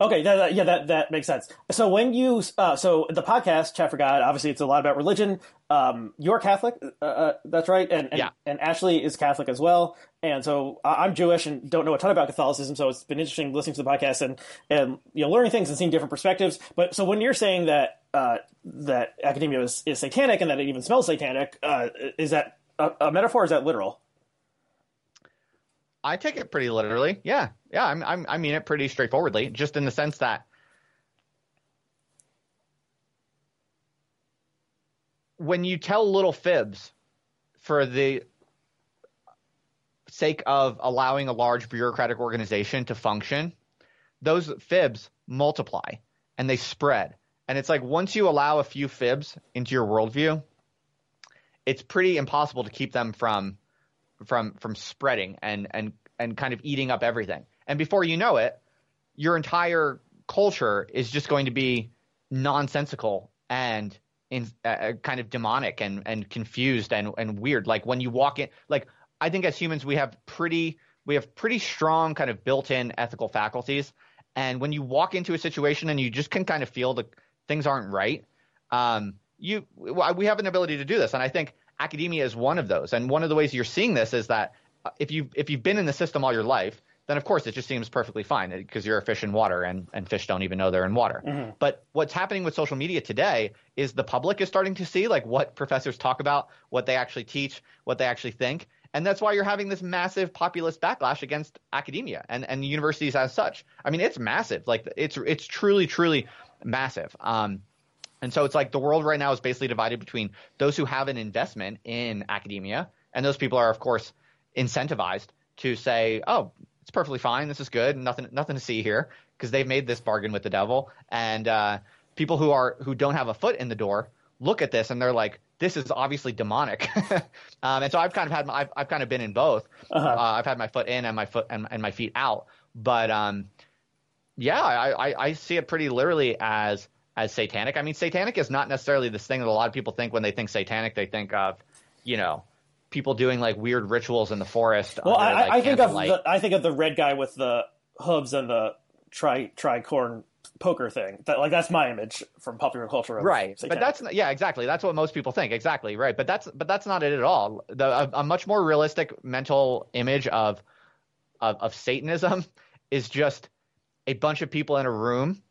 Okay, 0.00 0.22
that, 0.22 0.36
that, 0.36 0.54
yeah, 0.54 0.64
that 0.64 0.86
that 0.86 1.10
makes 1.10 1.26
sense. 1.26 1.46
So 1.70 1.88
when 1.88 2.14
you 2.14 2.42
uh, 2.56 2.74
so 2.74 3.06
the 3.10 3.22
podcast 3.22 3.74
Chat 3.74 3.90
for 3.90 3.98
God, 3.98 4.22
obviously 4.22 4.48
it's 4.50 4.62
a 4.62 4.66
lot 4.66 4.80
about 4.80 4.96
religion. 4.96 5.40
Um, 5.68 6.14
you're 6.16 6.38
Catholic, 6.38 6.76
uh, 7.02 7.04
uh, 7.04 7.32
that's 7.44 7.68
right, 7.68 7.86
and, 7.90 8.08
and 8.10 8.18
yeah. 8.18 8.30
and 8.46 8.58
Ashley 8.60 9.04
is 9.04 9.18
Catholic 9.18 9.50
as 9.50 9.60
well. 9.60 9.96
And 10.22 10.42
so 10.42 10.80
I'm 10.82 11.14
Jewish 11.14 11.44
and 11.44 11.68
don't 11.68 11.84
know 11.84 11.92
a 11.92 11.98
ton 11.98 12.10
about 12.10 12.28
Catholicism, 12.28 12.76
so 12.76 12.88
it's 12.88 13.04
been 13.04 13.20
interesting 13.20 13.52
listening 13.52 13.74
to 13.74 13.82
the 13.82 13.90
podcast 13.90 14.22
and 14.22 14.40
and 14.70 14.98
you 15.12 15.24
know 15.24 15.30
learning 15.30 15.50
things 15.50 15.68
and 15.68 15.76
seeing 15.76 15.90
different 15.90 16.10
perspectives. 16.10 16.58
But 16.76 16.94
so 16.94 17.04
when 17.04 17.20
you're 17.20 17.34
saying 17.34 17.66
that 17.66 18.00
uh, 18.14 18.38
that 18.64 19.16
academia 19.22 19.60
is, 19.60 19.82
is 19.84 19.98
satanic 19.98 20.40
and 20.40 20.50
that 20.50 20.58
it 20.58 20.66
even 20.66 20.80
smells 20.80 21.06
satanic, 21.06 21.58
uh, 21.62 21.88
is 22.16 22.30
that 22.30 22.56
a, 22.78 22.92
a 23.02 23.12
metaphor? 23.12 23.44
is 23.44 23.50
that 23.50 23.66
literal? 23.66 24.00
I 26.02 26.16
take 26.16 26.36
it 26.36 26.50
pretty 26.50 26.70
literally. 26.70 27.20
Yeah, 27.24 27.50
yeah. 27.70 27.84
I'm, 27.84 28.02
I'm, 28.02 28.26
i 28.28 28.38
mean 28.38 28.54
it 28.54 28.66
pretty 28.66 28.88
straightforwardly, 28.88 29.50
just 29.50 29.76
in 29.76 29.84
the 29.84 29.90
sense 29.90 30.18
that 30.18 30.46
when 35.36 35.64
you 35.64 35.78
tell 35.78 36.10
little 36.10 36.32
fibs 36.32 36.92
for 37.60 37.86
the 37.86 38.22
sake 40.08 40.42
of 40.44 40.78
allowing 40.82 41.28
a 41.28 41.32
large 41.32 41.68
bureaucratic 41.68 42.20
organization 42.20 42.84
to 42.86 42.94
function, 42.94 43.54
those 44.20 44.52
fibs 44.60 45.08
multiply 45.26 45.94
and 46.36 46.48
they 46.48 46.56
spread. 46.56 47.14
And 47.48 47.56
it's 47.56 47.70
like 47.70 47.82
once 47.82 48.14
you 48.14 48.28
allow 48.28 48.58
a 48.58 48.64
few 48.64 48.86
fibs 48.86 49.36
into 49.54 49.74
your 49.74 49.86
worldview, 49.86 50.42
it's 51.64 51.82
pretty 51.82 52.16
impossible 52.18 52.64
to 52.64 52.70
keep 52.70 52.92
them 52.92 53.12
from 53.12 53.56
from 54.26 54.54
from 54.60 54.74
spreading 54.74 55.38
and 55.42 55.68
and 55.70 55.92
and 56.18 56.36
kind 56.36 56.52
of 56.54 56.60
eating 56.62 56.90
up 56.90 57.02
everything. 57.02 57.46
And 57.66 57.78
before 57.78 58.04
you 58.04 58.16
know 58.16 58.36
it, 58.36 58.58
your 59.16 59.36
entire 59.36 60.00
culture 60.28 60.86
is 60.92 61.10
just 61.10 61.28
going 61.28 61.46
to 61.46 61.50
be 61.50 61.90
nonsensical 62.30 63.30
and 63.48 63.96
in, 64.30 64.46
uh, 64.64 64.68
uh, 64.68 64.92
kind 64.92 65.20
of 65.20 65.28
demonic 65.28 65.80
and 65.80 66.02
and 66.06 66.28
confused 66.28 66.92
and 66.92 67.12
and 67.18 67.38
weird. 67.38 67.66
Like 67.66 67.84
when 67.84 68.00
you 68.00 68.10
walk 68.10 68.38
in, 68.38 68.48
like 68.68 68.86
I 69.20 69.30
think 69.30 69.44
as 69.44 69.56
humans 69.58 69.84
we 69.84 69.96
have 69.96 70.16
pretty 70.26 70.78
we 71.04 71.14
have 71.14 71.34
pretty 71.34 71.58
strong 71.58 72.14
kind 72.14 72.30
of 72.30 72.44
built-in 72.44 72.92
ethical 72.96 73.28
faculties. 73.28 73.92
And 74.36 74.60
when 74.60 74.72
you 74.72 74.82
walk 74.82 75.14
into 75.14 75.34
a 75.34 75.38
situation 75.38 75.88
and 75.88 75.98
you 75.98 76.10
just 76.10 76.30
can 76.30 76.44
kind 76.44 76.62
of 76.62 76.68
feel 76.68 76.94
that 76.94 77.12
things 77.48 77.66
aren't 77.66 77.92
right, 77.92 78.24
um, 78.70 79.14
you 79.38 79.66
we 79.76 80.26
have 80.26 80.38
an 80.38 80.46
ability 80.46 80.76
to 80.76 80.84
do 80.84 80.98
this. 80.98 81.14
And 81.14 81.22
I 81.22 81.28
think 81.28 81.54
academia 81.80 82.24
is 82.24 82.36
one 82.36 82.58
of 82.58 82.68
those. 82.68 82.92
And 82.92 83.10
one 83.10 83.22
of 83.22 83.28
the 83.28 83.34
ways 83.34 83.52
you're 83.52 83.64
seeing 83.64 83.94
this 83.94 84.14
is 84.14 84.28
that 84.28 84.52
uh, 84.84 84.90
if 84.98 85.10
you 85.10 85.28
if 85.34 85.50
you've 85.50 85.62
been 85.62 85.78
in 85.78 85.86
the 85.86 85.92
system 85.92 86.24
all 86.24 86.32
your 86.32 86.44
life, 86.44 86.80
then 87.06 87.16
of 87.16 87.24
course 87.24 87.46
it 87.46 87.52
just 87.52 87.66
seems 87.66 87.88
perfectly 87.88 88.22
fine 88.22 88.50
because 88.50 88.86
you're 88.86 88.98
a 88.98 89.02
fish 89.02 89.24
in 89.24 89.32
water 89.32 89.62
and, 89.62 89.88
and 89.92 90.08
fish 90.08 90.26
don't 90.28 90.42
even 90.42 90.58
know 90.58 90.70
they're 90.70 90.84
in 90.84 90.94
water. 90.94 91.22
Mm-hmm. 91.26 91.50
But 91.58 91.84
what's 91.92 92.12
happening 92.12 92.44
with 92.44 92.54
social 92.54 92.76
media 92.76 93.00
today 93.00 93.52
is 93.76 93.92
the 93.92 94.04
public 94.04 94.40
is 94.40 94.48
starting 94.48 94.74
to 94.74 94.86
see 94.86 95.08
like 95.08 95.26
what 95.26 95.56
professors 95.56 95.98
talk 95.98 96.20
about, 96.20 96.48
what 96.68 96.86
they 96.86 96.94
actually 96.94 97.24
teach, 97.24 97.62
what 97.84 97.98
they 97.98 98.04
actually 98.04 98.32
think. 98.32 98.68
And 98.92 99.06
that's 99.06 99.20
why 99.20 99.32
you're 99.32 99.44
having 99.44 99.68
this 99.68 99.82
massive 99.82 100.32
populist 100.32 100.80
backlash 100.80 101.22
against 101.22 101.58
academia 101.72 102.24
and, 102.28 102.44
and 102.44 102.64
universities 102.64 103.14
as 103.14 103.32
such. 103.32 103.64
I 103.84 103.90
mean, 103.90 104.00
it's 104.00 104.18
massive. 104.18 104.66
Like 104.66 104.88
it's 104.96 105.16
it's 105.16 105.46
truly, 105.46 105.86
truly 105.86 106.26
massive. 106.64 107.14
Um, 107.20 107.62
and 108.22 108.32
so 108.32 108.44
it's 108.44 108.54
like 108.54 108.72
the 108.72 108.78
world 108.78 109.04
right 109.04 109.18
now 109.18 109.32
is 109.32 109.40
basically 109.40 109.68
divided 109.68 110.00
between 110.00 110.30
those 110.58 110.76
who 110.76 110.84
have 110.84 111.08
an 111.08 111.16
investment 111.16 111.78
in 111.84 112.24
academia, 112.28 112.90
and 113.12 113.24
those 113.24 113.36
people 113.36 113.58
are, 113.58 113.70
of 113.70 113.78
course, 113.78 114.12
incentivized 114.56 115.26
to 115.58 115.76
say, 115.76 116.22
"Oh, 116.26 116.52
it's 116.82 116.90
perfectly 116.90 117.18
fine. 117.18 117.48
This 117.48 117.60
is 117.60 117.68
good. 117.68 117.96
Nothing, 117.96 118.28
nothing 118.32 118.56
to 118.56 118.60
see 118.60 118.82
here," 118.82 119.10
because 119.36 119.50
they've 119.50 119.66
made 119.66 119.86
this 119.86 120.00
bargain 120.00 120.32
with 120.32 120.42
the 120.42 120.50
devil. 120.50 120.90
And 121.08 121.48
uh, 121.48 121.78
people 122.14 122.36
who 122.36 122.50
are 122.50 122.76
who 122.82 122.94
don't 122.94 123.14
have 123.14 123.28
a 123.28 123.34
foot 123.34 123.56
in 123.56 123.68
the 123.68 123.74
door 123.74 124.08
look 124.40 124.62
at 124.62 124.70
this 124.70 124.90
and 124.90 125.00
they're 125.00 125.12
like, 125.12 125.40
"This 125.58 125.76
is 125.76 125.90
obviously 125.90 126.32
demonic." 126.32 126.88
um, 127.62 127.82
and 127.82 127.92
so 127.92 127.98
I've 127.98 128.12
kind 128.12 128.26
of 128.26 128.32
had 128.32 128.46
my, 128.46 128.54
I've, 128.54 128.72
I've 128.76 128.88
kind 128.88 129.02
of 129.02 129.08
been 129.08 129.20
in 129.20 129.32
both. 129.32 129.66
Uh-huh. 129.90 130.06
Uh, 130.06 130.32
I've 130.38 130.46
had 130.46 130.58
my 130.58 130.68
foot 130.68 130.88
in 130.88 131.04
and 131.04 131.16
my 131.16 131.26
foot 131.26 131.46
and, 131.48 131.66
and 131.70 131.80
my 131.80 131.90
feet 131.90 132.12
out. 132.14 132.46
But 132.74 133.10
um, 133.10 133.46
yeah, 134.36 134.60
I, 134.60 135.10
I, 135.10 135.24
I 135.26 135.32
see 135.34 135.56
it 135.56 135.68
pretty 135.68 135.88
literally 135.88 136.36
as 136.38 136.88
as 137.24 137.32
satanic. 137.32 137.76
I 137.76 137.82
mean, 137.82 137.94
satanic 137.94 138.38
is 138.38 138.50
not 138.50 138.68
necessarily 138.68 139.08
this 139.08 139.26
thing 139.26 139.40
that 139.40 139.46
a 139.46 139.50
lot 139.50 139.68
of 139.68 139.74
people 139.74 139.92
think 139.92 140.12
when 140.12 140.22
they 140.22 140.30
think 140.30 140.48
satanic. 140.48 140.94
They 140.94 141.06
think 141.06 141.32
of, 141.34 141.62
you 142.02 142.16
know, 142.16 142.44
people 142.90 143.14
doing 143.14 143.40
like 143.40 143.56
weird 143.56 143.90
rituals 143.90 144.32
in 144.32 144.38
the 144.38 144.44
forest. 144.44 144.98
Well, 145.04 145.16
under, 145.16 145.34
I, 145.36 145.40
like, 145.40 145.50
I 145.52 145.60
think 145.60 145.80
of 145.80 145.92
the, 145.92 146.22
I 146.26 146.38
think 146.38 146.54
of 146.54 146.62
the 146.62 146.72
red 146.72 146.96
guy 146.96 147.14
with 147.14 147.34
the 147.34 147.66
hooves 147.98 148.32
and 148.32 148.48
the 148.48 148.74
tri 149.10 149.52
tricorn 149.56 150.24
poker 150.58 150.88
thing. 150.88 151.22
That 151.26 151.38
like 151.38 151.50
that's 151.50 151.70
my 151.70 151.90
image 151.90 152.22
from 152.38 152.56
popular 152.58 152.88
culture. 152.88 153.14
Right 153.16 153.58
satanic. 153.58 153.78
but 153.78 153.84
that's 153.84 154.02
not- 154.02 154.14
yeah 154.14 154.30
exactly 154.30 154.66
that's 154.66 154.82
what 154.84 154.94
most 154.94 155.14
people 155.14 155.32
think 155.32 155.52
exactly 155.52 155.96
right 155.96 156.16
but 156.16 156.26
that's 156.26 156.48
but 156.54 156.68
that's 156.68 156.86
not 156.86 157.02
it 157.02 157.12
at 157.12 157.22
all 157.22 157.64
the 157.68 157.86
a, 157.86 158.10
a 158.14 158.24
much 158.24 158.46
more 158.46 158.62
realistic 158.64 159.24
mental 159.24 159.88
image 159.92 160.26
of, 160.28 160.62
of 161.40 161.56
of 161.60 161.74
satanism 161.74 162.44
is 162.90 163.08
just 163.08 163.48
a 164.06 164.14
bunch 164.14 164.42
of 164.42 164.50
people 164.50 164.76
in 164.78 164.86
a 164.86 164.90
room 164.90 165.42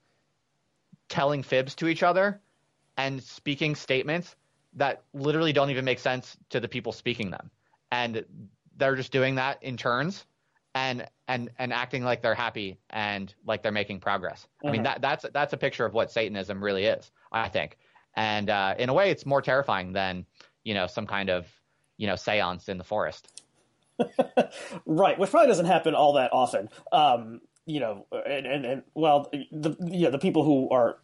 telling 1.09 1.43
fibs 1.43 1.75
to 1.75 1.87
each 1.87 2.03
other 2.03 2.39
and 2.97 3.21
speaking 3.21 3.75
statements 3.75 4.35
that 4.73 5.03
literally 5.13 5.51
don't 5.51 5.69
even 5.69 5.83
make 5.83 5.99
sense 5.99 6.37
to 6.49 6.59
the 6.59 6.67
people 6.67 6.91
speaking 6.91 7.31
them 7.31 7.49
and 7.91 8.23
they're 8.77 8.95
just 8.95 9.11
doing 9.11 9.35
that 9.35 9.61
in 9.63 9.77
turns 9.77 10.25
and 10.75 11.07
and 11.27 11.49
and 11.57 11.73
acting 11.73 12.03
like 12.03 12.21
they're 12.21 12.35
happy 12.35 12.77
and 12.91 13.33
like 13.45 13.63
they're 13.63 13.71
making 13.71 13.99
progress. 13.99 14.47
I 14.65 14.71
mean 14.71 14.81
Mhm. 14.81 14.85
that 14.85 15.01
that's 15.01 15.25
that's 15.33 15.53
a 15.53 15.57
picture 15.57 15.85
of 15.85 15.93
what 15.93 16.11
Satanism 16.11 16.63
really 16.63 16.85
is, 16.85 17.11
I 17.31 17.49
think. 17.49 17.77
And 18.15 18.49
uh, 18.49 18.75
in 18.77 18.89
a 18.89 18.93
way, 18.93 19.09
it's 19.11 19.25
more 19.25 19.41
terrifying 19.41 19.93
than 19.93 20.25
you 20.63 20.73
know 20.73 20.87
some 20.87 21.07
kind 21.07 21.29
of 21.29 21.47
you 21.97 22.07
know 22.07 22.13
séance 22.13 22.69
in 22.69 22.77
the 22.77 22.83
forest. 22.83 23.27
right, 24.85 25.17
which 25.19 25.29
probably 25.29 25.47
doesn't 25.47 25.65
happen 25.65 25.93
all 25.95 26.13
that 26.13 26.31
often. 26.31 26.69
Um, 26.91 27.41
you 27.69 27.79
know, 27.79 28.07
and, 28.11 28.47
and, 28.47 28.65
and 28.65 28.83
well, 28.95 29.29
the 29.51 29.75
yeah, 29.79 30.09
the 30.09 30.17
people 30.17 30.43
who 30.43 30.69
are 30.71 30.97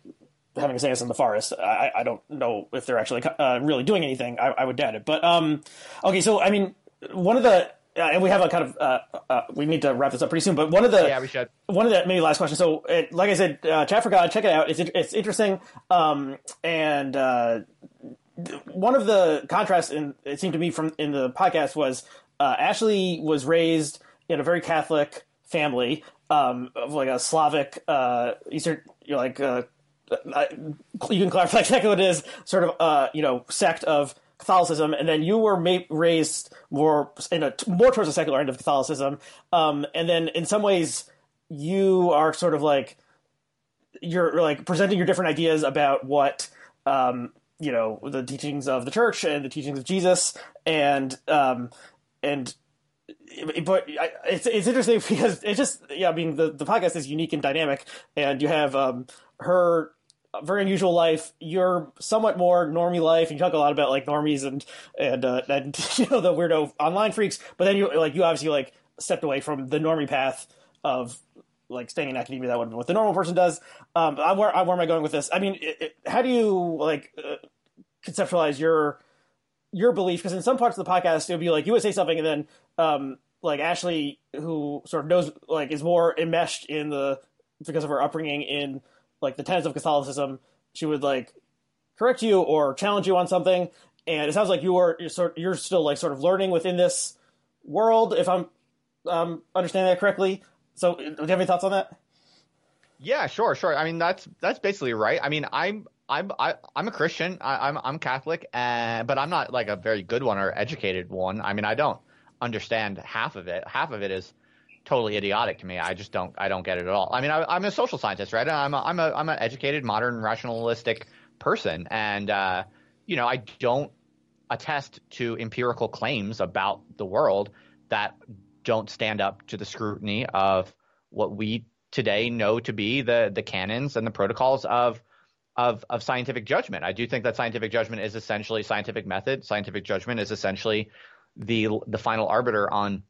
having 0.55 0.75
a 0.75 0.79
seance 0.79 0.99
in 0.99 1.07
the 1.07 1.13
forest, 1.13 1.53
I, 1.53 1.91
I 1.95 2.03
don't 2.03 2.21
know 2.27 2.69
if 2.73 2.87
they're 2.87 2.97
actually 2.97 3.21
uh, 3.23 3.59
really 3.61 3.83
doing 3.83 4.03
anything. 4.03 4.39
I, 4.39 4.47
I 4.47 4.65
would 4.65 4.75
doubt 4.75 4.95
it. 4.95 5.05
But 5.05 5.23
um, 5.23 5.61
okay, 6.03 6.21
so 6.21 6.41
I 6.41 6.49
mean, 6.49 6.73
one 7.13 7.37
of 7.37 7.43
the 7.43 7.69
uh, 7.97 8.09
and 8.13 8.23
we 8.23 8.29
have 8.29 8.41
a 8.41 8.49
kind 8.49 8.63
of 8.63 8.77
uh, 8.79 8.99
uh, 9.29 9.41
we 9.53 9.67
need 9.67 9.83
to 9.83 9.93
wrap 9.93 10.11
this 10.11 10.23
up 10.23 10.29
pretty 10.29 10.43
soon. 10.43 10.55
But 10.55 10.71
one 10.71 10.83
of 10.83 10.91
the 10.91 11.07
Yeah, 11.07 11.19
we 11.21 11.27
should. 11.27 11.49
one 11.67 11.85
of 11.85 11.91
the 11.91 12.03
maybe 12.07 12.19
last 12.19 12.37
question. 12.37 12.57
So, 12.57 12.83
it, 12.89 13.13
like 13.13 13.29
I 13.29 13.35
said, 13.35 13.59
uh, 13.63 13.85
chat 13.85 14.01
for 14.01 14.09
God, 14.09 14.31
check 14.31 14.43
it 14.43 14.51
out. 14.51 14.69
It's 14.71 14.79
it's 14.79 15.13
interesting. 15.13 15.61
Um, 15.91 16.37
and 16.63 17.15
uh, 17.15 17.59
one 18.65 18.95
of 18.95 19.05
the 19.05 19.45
contrasts 19.49 19.91
in 19.91 20.15
it 20.23 20.39
seemed 20.39 20.53
to 20.53 20.59
me 20.59 20.71
from 20.71 20.93
in 20.97 21.11
the 21.11 21.29
podcast 21.29 21.75
was 21.75 22.03
uh, 22.39 22.55
Ashley 22.57 23.19
was 23.21 23.45
raised 23.45 24.01
in 24.27 24.39
a 24.39 24.43
very 24.43 24.61
Catholic 24.61 25.23
family, 25.43 26.03
um, 26.29 26.71
of 26.75 26.93
like 26.93 27.09
a 27.09 27.19
Slavic 27.19 27.83
uh, 27.87 28.33
Eastern, 28.51 28.81
you 29.03 29.15
like 29.15 29.39
uh, 29.39 29.63
you 31.09 31.21
can 31.21 31.29
clarify 31.29 31.59
exactly 31.61 31.89
what 31.89 31.99
it 31.99 32.05
is, 32.05 32.23
sort 32.45 32.63
of 32.63 32.75
uh, 32.79 33.07
you 33.13 33.21
know 33.21 33.45
sect 33.49 33.83
of 33.83 34.15
Catholicism, 34.37 34.93
and 34.93 35.07
then 35.07 35.23
you 35.23 35.37
were 35.37 35.59
ma- 35.59 35.79
raised 35.89 36.53
more 36.69 37.11
in 37.31 37.43
a 37.43 37.53
more 37.67 37.91
towards 37.91 38.09
the 38.09 38.13
secular 38.13 38.39
end 38.39 38.49
of 38.49 38.57
Catholicism, 38.57 39.19
um, 39.53 39.85
and 39.93 40.09
then 40.09 40.27
in 40.29 40.45
some 40.45 40.61
ways 40.61 41.09
you 41.49 42.11
are 42.11 42.33
sort 42.33 42.53
of 42.53 42.61
like 42.61 42.97
you're 44.01 44.41
like 44.41 44.65
presenting 44.65 44.97
your 44.97 45.07
different 45.07 45.29
ideas 45.29 45.63
about 45.63 46.05
what 46.05 46.49
um, 46.85 47.31
you 47.59 47.71
know 47.71 47.99
the 48.03 48.23
teachings 48.23 48.67
of 48.67 48.85
the 48.85 48.91
church 48.91 49.23
and 49.23 49.45
the 49.45 49.49
teachings 49.49 49.79
of 49.79 49.85
Jesus, 49.85 50.37
and 50.65 51.17
um, 51.27 51.69
and 52.21 52.53
but 53.63 53.85
it's 53.87 54.45
it's 54.47 54.67
interesting 54.67 54.99
because 55.09 55.43
it's 55.43 55.57
just 55.57 55.83
yeah 55.89 56.09
I 56.09 56.13
mean 56.13 56.35
the 56.35 56.51
the 56.51 56.65
podcast 56.65 56.95
is 56.95 57.07
unique 57.07 57.33
and 57.33 57.41
dynamic, 57.41 57.85
and 58.15 58.41
you 58.41 58.47
have 58.47 58.75
um, 58.75 59.07
her 59.39 59.91
very 60.43 60.61
unusual 60.61 60.93
life. 60.93 61.33
You're 61.39 61.91
somewhat 61.99 62.37
more 62.37 62.67
normie 62.67 63.01
life, 63.01 63.31
you 63.31 63.37
talk 63.37 63.53
a 63.53 63.57
lot 63.57 63.71
about 63.71 63.89
like 63.89 64.05
normies 64.05 64.43
and 64.43 64.65
and 64.99 65.23
uh, 65.23 65.41
and 65.47 65.77
you 65.97 66.07
know 66.07 66.21
the 66.21 66.33
weirdo 66.33 66.73
online 66.79 67.11
freaks. 67.11 67.39
But 67.57 67.65
then 67.65 67.77
you 67.77 67.95
like 67.97 68.15
you 68.15 68.23
obviously 68.23 68.49
like 68.49 68.73
stepped 68.99 69.23
away 69.23 69.41
from 69.41 69.67
the 69.67 69.79
normie 69.79 70.07
path 70.07 70.47
of 70.83 71.17
like 71.69 71.89
staying 71.89 72.09
in 72.09 72.17
academia. 72.17 72.49
That 72.49 72.59
would 72.59 72.69
be 72.69 72.75
what 72.75 72.87
the 72.87 72.93
normal 72.93 73.13
person 73.13 73.35
does. 73.35 73.59
Um, 73.95 74.19
I, 74.19 74.33
where, 74.33 74.55
I, 74.55 74.61
where 74.61 74.75
am 74.75 74.81
I 74.81 74.85
going 74.85 75.01
with 75.01 75.11
this? 75.11 75.29
I 75.33 75.39
mean, 75.39 75.55
it, 75.55 75.77
it, 75.81 75.95
how 76.05 76.21
do 76.21 76.29
you 76.29 76.77
like 76.79 77.11
uh, 77.17 77.35
conceptualize 78.05 78.59
your 78.59 78.99
your 79.71 79.91
belief? 79.91 80.21
Because 80.21 80.33
in 80.33 80.41
some 80.41 80.57
parts 80.57 80.77
of 80.77 80.85
the 80.85 80.91
podcast, 80.91 81.29
it 81.29 81.33
would 81.33 81.39
be 81.39 81.49
like 81.49 81.65
you 81.65 81.73
would 81.73 81.81
say 81.81 81.91
something, 81.91 82.17
and 82.17 82.25
then 82.25 82.47
um, 82.77 83.17
like 83.41 83.59
Ashley, 83.59 84.19
who 84.35 84.81
sort 84.85 85.05
of 85.05 85.09
knows 85.09 85.31
like 85.47 85.71
is 85.71 85.83
more 85.83 86.13
enmeshed 86.17 86.65
in 86.65 86.89
the 86.89 87.19
because 87.65 87.83
of 87.83 87.89
her 87.89 88.01
upbringing 88.01 88.41
in 88.41 88.81
like 89.21 89.37
the 89.37 89.43
tenets 89.43 89.65
of 89.65 89.73
Catholicism, 89.73 90.39
she 90.73 90.85
would 90.85 91.03
like 91.03 91.33
correct 91.97 92.21
you 92.21 92.41
or 92.41 92.73
challenge 92.73 93.07
you 93.07 93.15
on 93.15 93.27
something. 93.27 93.69
And 94.07 94.29
it 94.29 94.33
sounds 94.33 94.49
like 94.49 94.61
you 94.63 94.77
are 94.77 94.95
you're 94.99 95.09
sort 95.09 95.37
you're 95.37 95.55
still 95.55 95.83
like 95.83 95.97
sort 95.97 96.13
of 96.13 96.19
learning 96.19 96.51
within 96.51 96.77
this 96.77 97.17
world, 97.63 98.13
if 98.13 98.27
I'm 98.29 98.47
um, 99.07 99.41
understanding 99.53 99.91
that 99.91 99.99
correctly. 99.99 100.43
So, 100.75 100.95
do 100.95 101.03
you 101.03 101.15
have 101.17 101.31
any 101.31 101.45
thoughts 101.45 101.63
on 101.63 101.71
that? 101.71 101.95
Yeah, 102.99 103.27
sure, 103.27 103.55
sure. 103.55 103.75
I 103.75 103.83
mean, 103.83 103.97
that's 103.97 104.27
that's 104.41 104.59
basically 104.59 104.93
right. 104.93 105.19
I 105.21 105.29
mean, 105.29 105.45
I'm 105.51 105.87
I'm 106.07 106.31
I, 106.37 106.55
I'm 106.75 106.87
a 106.87 106.91
Christian. 106.91 107.37
I, 107.41 107.67
I'm 107.67 107.77
I'm 107.83 107.99
Catholic, 107.99 108.47
and 108.53 109.07
but 109.07 109.17
I'm 109.17 109.29
not 109.29 109.51
like 109.51 109.67
a 109.67 109.75
very 109.75 110.03
good 110.03 110.23
one 110.23 110.37
or 110.37 110.51
educated 110.55 111.09
one. 111.09 111.41
I 111.41 111.53
mean, 111.53 111.65
I 111.65 111.75
don't 111.75 111.99
understand 112.41 112.97
half 112.97 113.35
of 113.35 113.47
it. 113.47 113.67
Half 113.67 113.91
of 113.91 114.01
it 114.01 114.11
is 114.11 114.33
totally 114.85 115.17
idiotic 115.17 115.59
to 115.59 115.65
me. 115.65 115.79
I 115.79 115.93
just 115.93 116.11
don't 116.11 116.33
I 116.37 116.47
don't 116.47 116.63
get 116.63 116.77
it 116.77 116.81
at 116.81 116.89
all. 116.89 117.09
I 117.11 117.21
mean, 117.21 117.31
I, 117.31 117.43
I'm 117.43 117.65
a 117.65 117.71
social 117.71 117.97
scientist, 117.97 118.33
right? 118.33 118.47
I'm 118.47 118.73
a, 118.73 118.81
I'm 118.81 118.99
a 118.99 119.11
I'm 119.13 119.29
an 119.29 119.39
educated, 119.39 119.83
modern, 119.83 120.21
rationalistic 120.21 121.07
person, 121.39 121.87
and 121.89 122.29
uh, 122.29 122.63
you 123.05 123.15
know, 123.15 123.27
I 123.27 123.43
don't 123.59 123.91
attest 124.49 124.99
to 125.09 125.37
empirical 125.39 125.87
claims 125.87 126.39
about 126.39 126.81
the 126.97 127.05
world 127.05 127.49
that 127.89 128.15
don't 128.63 128.89
stand 128.89 129.21
up 129.21 129.45
to 129.47 129.57
the 129.57 129.65
scrutiny 129.65 130.25
of 130.25 130.73
what 131.09 131.35
we 131.35 131.65
today 131.91 132.29
know 132.29 132.59
to 132.59 132.73
be 132.73 133.01
the 133.01 133.31
the 133.33 133.43
canons 133.43 133.95
and 133.95 134.05
the 134.05 134.11
protocols 134.11 134.65
of 134.65 135.01
of 135.55 135.85
of 135.89 136.03
scientific 136.03 136.45
judgment. 136.45 136.83
I 136.83 136.91
do 136.91 137.07
think 137.07 137.23
that 137.23 137.35
scientific 137.35 137.71
judgment 137.71 138.01
is 138.01 138.15
essentially 138.15 138.63
scientific 138.63 139.07
method. 139.07 139.45
Scientific 139.45 139.85
judgment 139.85 140.19
is 140.19 140.31
essentially 140.31 140.89
the 141.37 141.69
the 141.87 141.97
final 141.97 142.27
arbiter 142.27 142.71
on 142.71 143.03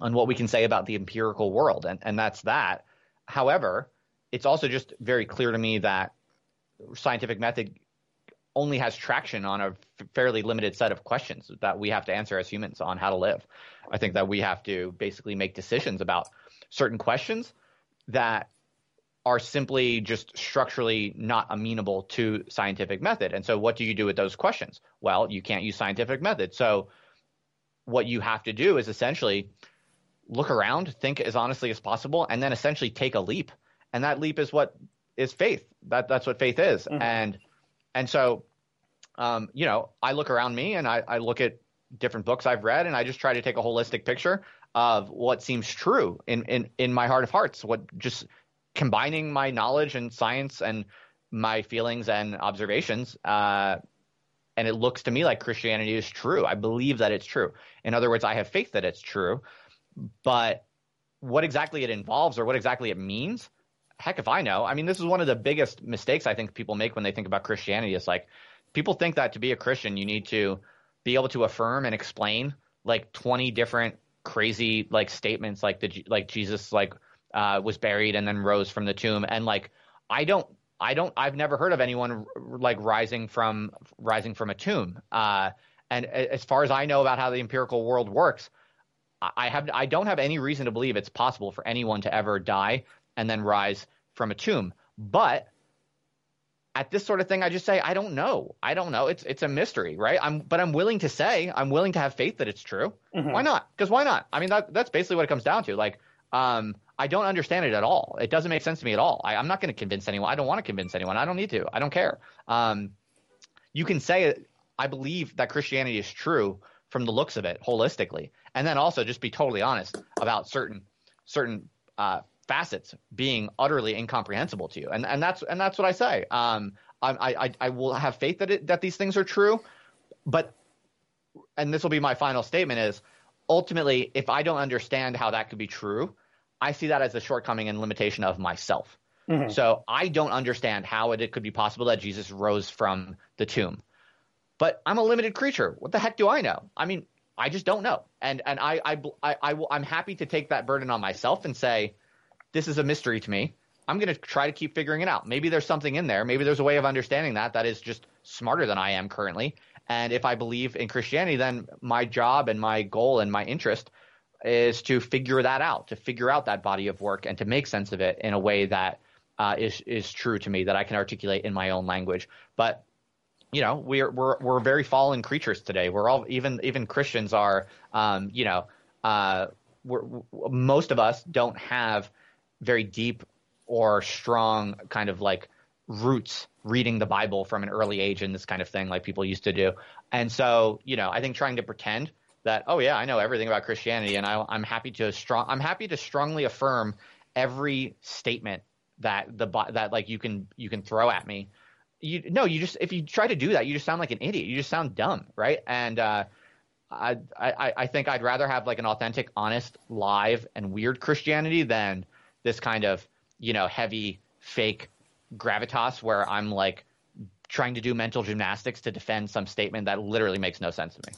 on 0.00 0.12
what 0.12 0.26
we 0.26 0.34
can 0.34 0.48
say 0.48 0.64
about 0.64 0.86
the 0.86 0.94
empirical 0.94 1.52
world, 1.52 1.86
and 1.86 1.98
and 2.02 2.18
that's 2.18 2.42
that. 2.42 2.84
However, 3.26 3.90
it's 4.32 4.46
also 4.46 4.68
just 4.68 4.92
very 5.00 5.24
clear 5.24 5.52
to 5.52 5.58
me 5.58 5.78
that 5.78 6.12
scientific 6.94 7.38
method 7.38 7.74
only 8.56 8.78
has 8.78 8.94
traction 8.94 9.44
on 9.44 9.60
a 9.60 9.74
fairly 10.14 10.42
limited 10.42 10.76
set 10.76 10.92
of 10.92 11.02
questions 11.02 11.50
that 11.60 11.78
we 11.78 11.90
have 11.90 12.04
to 12.04 12.14
answer 12.14 12.38
as 12.38 12.48
humans 12.48 12.80
on 12.80 12.98
how 12.98 13.10
to 13.10 13.16
live. 13.16 13.44
I 13.90 13.98
think 13.98 14.14
that 14.14 14.28
we 14.28 14.40
have 14.40 14.62
to 14.64 14.92
basically 14.92 15.34
make 15.34 15.54
decisions 15.54 16.00
about 16.00 16.28
certain 16.70 16.98
questions 16.98 17.52
that 18.08 18.48
are 19.26 19.38
simply 19.38 20.00
just 20.00 20.36
structurally 20.36 21.14
not 21.16 21.46
amenable 21.50 22.02
to 22.02 22.44
scientific 22.48 23.00
method. 23.00 23.32
And 23.32 23.44
so 23.44 23.58
what 23.58 23.76
do 23.76 23.84
you 23.84 23.94
do 23.94 24.04
with 24.04 24.16
those 24.16 24.36
questions? 24.36 24.80
Well, 25.00 25.30
you 25.30 25.40
can't 25.40 25.62
use 25.62 25.76
scientific 25.76 26.20
method. 26.20 26.54
So 26.54 26.88
what 27.84 28.06
you 28.06 28.20
have 28.20 28.42
to 28.44 28.52
do 28.52 28.78
is 28.78 28.88
essentially 28.88 29.48
look 30.28 30.50
around, 30.50 30.94
think 31.00 31.20
as 31.20 31.36
honestly 31.36 31.70
as 31.70 31.80
possible, 31.80 32.26
and 32.28 32.42
then 32.42 32.52
essentially 32.52 32.90
take 32.90 33.14
a 33.14 33.20
leap. 33.20 33.52
And 33.92 34.04
that 34.04 34.20
leap 34.20 34.38
is 34.38 34.52
what 34.52 34.74
is 35.16 35.32
faith. 35.32 35.64
That 35.88 36.08
that's 36.08 36.26
what 36.26 36.38
faith 36.38 36.58
is. 36.58 36.86
And 37.00 37.38
and 37.94 38.08
so 38.08 38.44
um, 39.16 39.48
you 39.52 39.66
know, 39.66 39.90
I 40.02 40.12
look 40.12 40.30
around 40.30 40.54
me 40.54 40.74
and 40.74 40.88
I, 40.88 41.02
I 41.06 41.18
look 41.18 41.40
at 41.40 41.58
different 41.98 42.26
books 42.26 42.46
I've 42.46 42.64
read 42.64 42.86
and 42.86 42.96
I 42.96 43.04
just 43.04 43.20
try 43.20 43.32
to 43.32 43.42
take 43.42 43.56
a 43.56 43.62
holistic 43.62 44.04
picture 44.04 44.42
of 44.74 45.10
what 45.10 45.42
seems 45.42 45.72
true 45.72 46.18
in, 46.26 46.42
in, 46.44 46.68
in 46.78 46.92
my 46.92 47.06
heart 47.06 47.22
of 47.22 47.30
hearts, 47.30 47.64
what 47.64 47.96
just 47.98 48.26
combining 48.74 49.32
my 49.32 49.50
knowledge 49.50 49.94
and 49.94 50.12
science 50.12 50.60
and 50.60 50.84
my 51.30 51.62
feelings 51.62 52.08
and 52.08 52.36
observations. 52.36 53.16
Uh, 53.24 53.76
and 54.56 54.68
it 54.68 54.74
looks 54.74 55.02
to 55.04 55.10
me 55.10 55.24
like 55.24 55.40
Christianity 55.40 55.94
is 55.94 56.08
true. 56.08 56.44
I 56.44 56.54
believe 56.54 56.98
that 56.98 57.12
it's 57.12 57.26
true. 57.26 57.52
In 57.84 57.94
other 57.94 58.08
words, 58.08 58.24
I 58.24 58.34
have 58.34 58.48
faith 58.48 58.72
that 58.72 58.84
it's 58.84 59.00
true. 59.00 59.42
But 60.22 60.64
what 61.20 61.44
exactly 61.44 61.84
it 61.84 61.90
involves 61.90 62.38
or 62.38 62.44
what 62.44 62.56
exactly 62.56 62.90
it 62.90 62.98
means, 62.98 63.48
heck 63.98 64.18
if 64.18 64.28
I 64.28 64.42
know. 64.42 64.64
I 64.64 64.74
mean, 64.74 64.86
this 64.86 64.98
is 64.98 65.04
one 65.04 65.20
of 65.20 65.26
the 65.26 65.36
biggest 65.36 65.82
mistakes 65.82 66.26
I 66.26 66.34
think 66.34 66.54
people 66.54 66.74
make 66.74 66.94
when 66.94 67.04
they 67.04 67.12
think 67.12 67.26
about 67.26 67.44
Christianity. 67.44 67.94
It's 67.94 68.06
like 68.06 68.26
people 68.72 68.94
think 68.94 69.16
that 69.16 69.32
to 69.32 69.38
be 69.38 69.52
a 69.52 69.56
Christian, 69.56 69.96
you 69.96 70.04
need 70.04 70.26
to 70.28 70.60
be 71.04 71.14
able 71.14 71.28
to 71.28 71.44
affirm 71.44 71.84
and 71.84 71.94
explain 71.94 72.54
like 72.84 73.12
20 73.12 73.50
different 73.50 73.96
crazy 74.24 74.88
like 74.90 75.10
statements 75.10 75.62
like 75.62 75.80
the 75.80 76.04
like 76.08 76.28
Jesus 76.28 76.72
like 76.72 76.94
uh, 77.34 77.60
was 77.62 77.76
buried 77.76 78.14
and 78.14 78.26
then 78.26 78.38
rose 78.38 78.70
from 78.70 78.86
the 78.86 78.94
tomb 78.94 79.24
and 79.28 79.44
like 79.44 79.70
I 80.08 80.24
don't 80.24 80.46
I 80.80 80.94
don't 80.94 81.12
I've 81.16 81.36
never 81.36 81.56
heard 81.56 81.72
of 81.72 81.80
anyone 81.80 82.26
like 82.36 82.78
rising 82.80 83.28
from 83.28 83.70
rising 83.98 84.34
from 84.34 84.50
a 84.50 84.54
tomb 84.54 85.00
uh, 85.12 85.50
and 85.90 86.06
as 86.06 86.44
far 86.44 86.64
as 86.64 86.70
I 86.70 86.86
know 86.86 87.00
about 87.00 87.18
how 87.18 87.30
the 87.30 87.40
empirical 87.40 87.84
world 87.84 88.08
works 88.08 88.50
I 89.36 89.48
have 89.48 89.70
I 89.72 89.86
don't 89.86 90.06
have 90.06 90.18
any 90.18 90.38
reason 90.38 90.66
to 90.66 90.72
believe 90.72 90.96
it's 90.96 91.08
possible 91.08 91.52
for 91.52 91.66
anyone 91.66 92.02
to 92.02 92.14
ever 92.14 92.38
die 92.38 92.84
and 93.16 93.28
then 93.28 93.40
rise 93.40 93.86
from 94.14 94.30
a 94.30 94.34
tomb. 94.34 94.74
But 94.98 95.48
at 96.74 96.90
this 96.90 97.04
sort 97.04 97.20
of 97.20 97.28
thing, 97.28 97.42
I 97.42 97.48
just 97.48 97.64
say, 97.64 97.80
I 97.80 97.94
don't 97.94 98.14
know. 98.14 98.56
I 98.62 98.74
don't 98.74 98.90
know. 98.92 99.06
It's 99.06 99.22
it's 99.22 99.42
a 99.42 99.48
mystery, 99.48 99.96
right? 99.96 100.18
I'm 100.20 100.40
but 100.40 100.60
I'm 100.60 100.72
willing 100.72 101.00
to 101.00 101.08
say, 101.08 101.52
I'm 101.54 101.70
willing 101.70 101.92
to 101.92 102.00
have 102.00 102.14
faith 102.14 102.38
that 102.38 102.48
it's 102.48 102.62
true. 102.62 102.92
Mm-hmm. 103.14 103.30
Why 103.30 103.42
not? 103.42 103.68
Because 103.76 103.90
why 103.90 104.04
not? 104.04 104.26
I 104.32 104.40
mean, 104.40 104.50
that, 104.50 104.72
that's 104.72 104.90
basically 104.90 105.16
what 105.16 105.24
it 105.24 105.28
comes 105.28 105.44
down 105.44 105.64
to. 105.64 105.76
Like, 105.76 105.98
um, 106.32 106.76
I 106.98 107.06
don't 107.06 107.24
understand 107.24 107.66
it 107.66 107.72
at 107.72 107.82
all. 107.82 108.16
It 108.20 108.30
doesn't 108.30 108.48
make 108.48 108.62
sense 108.62 108.78
to 108.80 108.84
me 108.84 108.92
at 108.92 108.98
all. 108.98 109.20
I, 109.24 109.34
am 109.34 109.48
not 109.48 109.60
going 109.60 109.72
to 109.72 109.78
convince 109.78 110.06
anyone. 110.06 110.30
I 110.30 110.34
don't 110.36 110.46
want 110.46 110.58
to 110.58 110.62
convince 110.62 110.94
anyone. 110.94 111.16
I 111.16 111.24
don't 111.24 111.36
need 111.36 111.50
to. 111.50 111.66
I 111.72 111.80
don't 111.80 111.90
care. 111.90 112.18
Um, 112.46 112.90
you 113.72 113.84
can 113.84 113.98
say, 113.98 114.34
I 114.78 114.86
believe 114.86 115.36
that 115.36 115.48
Christianity 115.48 115.98
is 115.98 116.10
true 116.10 116.60
from 116.90 117.04
the 117.04 117.12
looks 117.12 117.36
of 117.36 117.44
it 117.44 117.60
holistically, 117.66 118.30
and 118.54 118.66
then 118.66 118.78
also 118.78 119.02
just 119.02 119.20
be 119.20 119.30
totally 119.30 119.62
honest 119.62 119.96
about 120.20 120.48
certain 120.48 120.82
certain 121.24 121.68
uh, 121.98 122.20
facets 122.46 122.94
being 123.14 123.48
utterly 123.58 123.96
incomprehensible 123.96 124.68
to 124.68 124.80
you. 124.80 124.88
And 124.90 125.04
and 125.04 125.20
that's 125.20 125.42
and 125.42 125.60
that's 125.60 125.76
what 125.76 125.86
I 125.86 125.92
say. 125.92 126.24
Um, 126.30 126.74
I, 127.02 127.34
I 127.34 127.50
I 127.60 127.68
will 127.70 127.94
have 127.94 128.16
faith 128.16 128.38
that 128.38 128.50
it, 128.50 128.66
that 128.68 128.80
these 128.80 128.96
things 128.96 129.16
are 129.16 129.24
true, 129.24 129.60
but 130.24 130.54
and 131.56 131.74
this 131.74 131.82
will 131.82 131.90
be 131.90 132.00
my 132.00 132.14
final 132.14 132.42
statement 132.42 132.78
is 132.78 133.02
ultimately 133.48 134.10
if 134.14 134.30
I 134.30 134.42
don't 134.42 134.58
understand 134.58 135.16
how 135.16 135.32
that 135.32 135.50
could 135.50 135.58
be 135.58 135.66
true, 135.66 136.14
I 136.60 136.72
see 136.72 136.88
that 136.88 137.02
as 137.02 137.14
a 137.14 137.20
shortcoming 137.20 137.68
and 137.68 137.80
limitation 137.80 138.24
of 138.24 138.38
myself. 138.38 138.98
Mm-hmm. 139.28 139.50
So 139.50 139.84
I 139.88 140.08
don't 140.08 140.32
understand 140.32 140.84
how 140.84 141.12
it, 141.12 141.20
it 141.20 141.32
could 141.32 141.42
be 141.42 141.50
possible 141.50 141.86
that 141.86 142.00
Jesus 142.00 142.30
rose 142.30 142.68
from 142.68 143.16
the 143.36 143.46
tomb. 143.46 143.82
But 144.58 144.82
I'm 144.86 144.98
a 144.98 145.02
limited 145.02 145.34
creature. 145.34 145.74
What 145.78 145.92
the 145.92 145.98
heck 145.98 146.16
do 146.16 146.28
I 146.28 146.42
know? 146.42 146.70
I 146.76 146.84
mean, 146.84 147.06
I 147.36 147.48
just 147.48 147.66
don't 147.66 147.82
know. 147.82 148.04
And 148.20 148.42
and 148.46 148.60
I 148.60 148.80
I 148.84 149.02
I, 149.22 149.36
I 149.42 149.54
I'm 149.70 149.82
happy 149.82 150.14
to 150.16 150.26
take 150.26 150.50
that 150.50 150.66
burden 150.66 150.90
on 150.90 151.00
myself 151.00 151.44
and 151.44 151.56
say, 151.56 151.94
this 152.52 152.68
is 152.68 152.78
a 152.78 152.84
mystery 152.84 153.20
to 153.20 153.30
me. 153.30 153.56
I'm 153.86 153.98
going 153.98 154.14
to 154.14 154.18
try 154.18 154.46
to 154.46 154.52
keep 154.52 154.74
figuring 154.74 155.02
it 155.02 155.08
out. 155.08 155.26
Maybe 155.26 155.48
there's 155.48 155.66
something 155.66 155.94
in 155.94 156.06
there. 156.06 156.24
Maybe 156.24 156.44
there's 156.44 156.60
a 156.60 156.64
way 156.64 156.76
of 156.76 156.84
understanding 156.84 157.34
that 157.34 157.52
that 157.52 157.66
is 157.66 157.80
just 157.80 158.06
smarter 158.22 158.64
than 158.64 158.78
I 158.78 158.92
am 158.92 159.08
currently. 159.08 159.56
And 159.88 160.12
if 160.12 160.24
I 160.24 160.36
believe 160.36 160.76
in 160.76 160.88
Christianity, 160.88 161.36
then 161.36 161.66
my 161.82 162.06
job 162.06 162.48
and 162.48 162.58
my 162.58 162.82
goal 162.82 163.20
and 163.20 163.30
my 163.30 163.44
interest 163.44 163.90
is 164.44 164.82
to 164.82 165.00
figure 165.00 165.42
that 165.42 165.60
out, 165.60 165.88
to 165.88 165.96
figure 165.96 166.30
out 166.30 166.46
that 166.46 166.62
body 166.62 166.88
of 166.88 167.00
work 167.00 167.26
and 167.26 167.38
to 167.38 167.44
make 167.44 167.66
sense 167.66 167.92
of 167.92 168.00
it 168.00 168.18
in 168.20 168.34
a 168.34 168.38
way 168.38 168.66
that 168.66 169.00
uh, 169.38 169.56
is 169.58 169.80
is 169.86 170.12
true 170.12 170.38
to 170.38 170.50
me 170.50 170.64
that 170.64 170.76
I 170.76 170.84
can 170.84 170.96
articulate 170.96 171.44
in 171.44 171.52
my 171.52 171.70
own 171.70 171.86
language. 171.86 172.28
But 172.56 172.84
you 173.52 173.60
know, 173.60 173.76
we're 173.76 174.10
we're 174.10 174.38
we're 174.40 174.60
very 174.60 174.84
fallen 174.84 175.22
creatures 175.22 175.62
today. 175.62 175.88
We're 175.88 176.08
all 176.08 176.26
even 176.28 176.60
even 176.62 176.86
Christians 176.86 177.32
are, 177.32 177.66
um, 177.92 178.30
you 178.32 178.44
know, 178.44 178.66
uh, 179.02 179.46
we're, 179.84 180.02
most 180.32 180.90
of 180.90 180.98
us 180.98 181.22
don't 181.24 181.56
have 181.58 182.10
very 182.60 182.84
deep 182.84 183.24
or 183.66 184.02
strong 184.02 184.74
kind 184.88 185.08
of 185.08 185.20
like 185.20 185.48
roots 185.86 186.46
reading 186.64 186.98
the 186.98 187.06
Bible 187.06 187.44
from 187.44 187.62
an 187.62 187.68
early 187.68 188.00
age 188.00 188.22
and 188.22 188.34
this 188.34 188.46
kind 188.46 188.62
of 188.62 188.68
thing, 188.68 188.88
like 188.88 189.02
people 189.02 189.24
used 189.24 189.44
to 189.44 189.52
do. 189.52 189.72
And 190.10 190.32
so, 190.32 190.80
you 190.84 190.96
know, 190.96 191.10
I 191.10 191.20
think 191.20 191.36
trying 191.36 191.56
to 191.56 191.62
pretend 191.62 192.10
that, 192.44 192.64
oh 192.66 192.78
yeah, 192.78 192.96
I 192.96 193.04
know 193.04 193.18
everything 193.18 193.48
about 193.48 193.64
Christianity, 193.64 194.16
and 194.16 194.26
I, 194.26 194.44
am 194.48 194.62
happy 194.62 194.90
to 194.92 195.12
strong, 195.12 195.46
I'm 195.48 195.60
happy 195.60 195.88
to 195.88 195.96
strongly 195.96 196.44
affirm 196.44 196.94
every 197.34 197.96
statement 198.00 198.62
that 199.00 199.36
the 199.36 199.46
that 199.72 199.92
like 199.92 200.08
you 200.08 200.18
can 200.18 200.46
you 200.56 200.68
can 200.68 200.82
throw 200.82 201.10
at 201.10 201.26
me. 201.26 201.48
You 202.00 202.30
no, 202.30 202.44
you 202.44 202.60
just 202.60 202.76
if 202.80 202.92
you 202.92 203.02
try 203.02 203.26
to 203.26 203.34
do 203.34 203.50
that, 203.50 203.66
you 203.66 203.74
just 203.74 203.84
sound 203.84 203.98
like 203.98 204.10
an 204.10 204.18
idiot. 204.20 204.46
You 204.46 204.56
just 204.56 204.70
sound 204.70 204.94
dumb, 204.94 205.26
right? 205.36 205.60
And 205.66 205.98
uh, 205.98 206.24
I, 206.90 207.16
I 207.36 207.72
I 207.76 207.86
think 207.86 208.08
I'd 208.08 208.22
rather 208.22 208.46
have 208.46 208.66
like 208.66 208.78
an 208.78 208.86
authentic, 208.86 209.30
honest, 209.36 209.78
live, 209.88 210.46
and 210.54 210.72
weird 210.72 211.00
Christianity 211.00 211.62
than 211.62 212.04
this 212.42 212.60
kind 212.60 212.84
of 212.84 213.06
you 213.38 213.52
know 213.52 213.66
heavy 213.66 214.20
fake 214.40 214.90
gravitas 215.36 216.02
where 216.02 216.28
I'm 216.28 216.50
like 216.50 216.84
trying 217.48 217.74
to 217.74 217.80
do 217.80 217.94
mental 217.94 218.22
gymnastics 218.22 218.80
to 218.82 218.92
defend 218.92 219.30
some 219.30 219.46
statement 219.46 219.86
that 219.86 220.00
literally 220.00 220.38
makes 220.38 220.60
no 220.60 220.70
sense 220.70 220.94
to 220.94 221.00
me. 221.10 221.16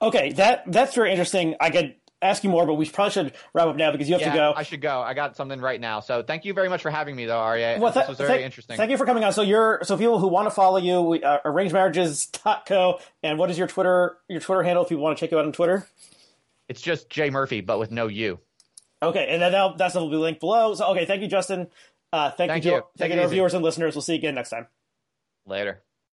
Okay, 0.00 0.32
that 0.32 0.64
that's 0.66 0.94
very 0.94 1.10
interesting. 1.10 1.56
I 1.60 1.70
could 1.70 1.96
ask 2.22 2.44
you 2.44 2.50
more, 2.50 2.66
but 2.66 2.74
we 2.74 2.88
probably 2.88 3.12
should 3.12 3.32
wrap 3.52 3.68
up 3.68 3.76
now 3.76 3.92
because 3.92 4.08
you 4.08 4.14
have 4.14 4.22
yeah, 4.22 4.32
to 4.32 4.36
go. 4.36 4.52
I 4.56 4.62
should 4.62 4.80
go. 4.80 5.00
I 5.00 5.14
got 5.14 5.36
something 5.36 5.60
right 5.60 5.80
now. 5.80 6.00
So 6.00 6.22
thank 6.22 6.44
you 6.44 6.54
very 6.54 6.68
much 6.68 6.82
for 6.82 6.90
having 6.90 7.14
me, 7.14 7.26
though, 7.26 7.38
Aryeh. 7.38 7.78
Well, 7.78 7.92
th- 7.92 8.06
this 8.06 8.08
was 8.08 8.18
very 8.18 8.38
th- 8.38 8.44
interesting. 8.44 8.76
Thank 8.76 8.90
you 8.90 8.96
for 8.96 9.06
coming 9.06 9.24
on. 9.24 9.32
So 9.32 9.42
you're 9.42 9.80
so 9.82 9.96
people 9.96 10.18
who 10.18 10.28
want 10.28 10.46
to 10.46 10.50
follow 10.50 10.78
you, 10.78 11.02
we, 11.02 11.22
uh, 11.22 11.38
arrangemarriages.co, 11.44 13.00
and 13.22 13.38
what 13.38 13.50
is 13.50 13.58
your 13.58 13.66
Twitter 13.66 14.18
your 14.28 14.40
Twitter 14.40 14.62
handle 14.62 14.82
if 14.82 14.88
people 14.88 15.04
want 15.04 15.16
to 15.16 15.20
check 15.20 15.30
you 15.30 15.38
out 15.38 15.44
on 15.44 15.52
Twitter? 15.52 15.86
It's 16.68 16.80
just 16.80 17.08
J 17.10 17.30
Murphy, 17.30 17.60
but 17.60 17.78
with 17.78 17.90
no 17.90 18.08
U. 18.08 18.40
Okay, 19.02 19.26
and 19.28 19.42
then 19.42 19.52
that 19.52 19.78
that's 19.78 19.94
will 19.94 20.10
be 20.10 20.16
linked 20.16 20.40
below. 20.40 20.74
So 20.74 20.86
okay, 20.88 21.04
thank 21.04 21.22
you, 21.22 21.28
Justin. 21.28 21.68
Uh, 22.12 22.30
thank, 22.30 22.50
thank 22.50 22.64
you, 22.64 22.72
you. 22.72 22.82
thank 22.96 23.10
you 23.10 23.16
to 23.16 23.22
our 23.22 23.28
viewers 23.28 23.54
and 23.54 23.62
listeners. 23.62 23.94
We'll 23.94 24.02
see 24.02 24.14
you 24.14 24.18
again 24.18 24.34
next 24.34 24.50
time. 24.50 24.68
Later. 25.44 25.82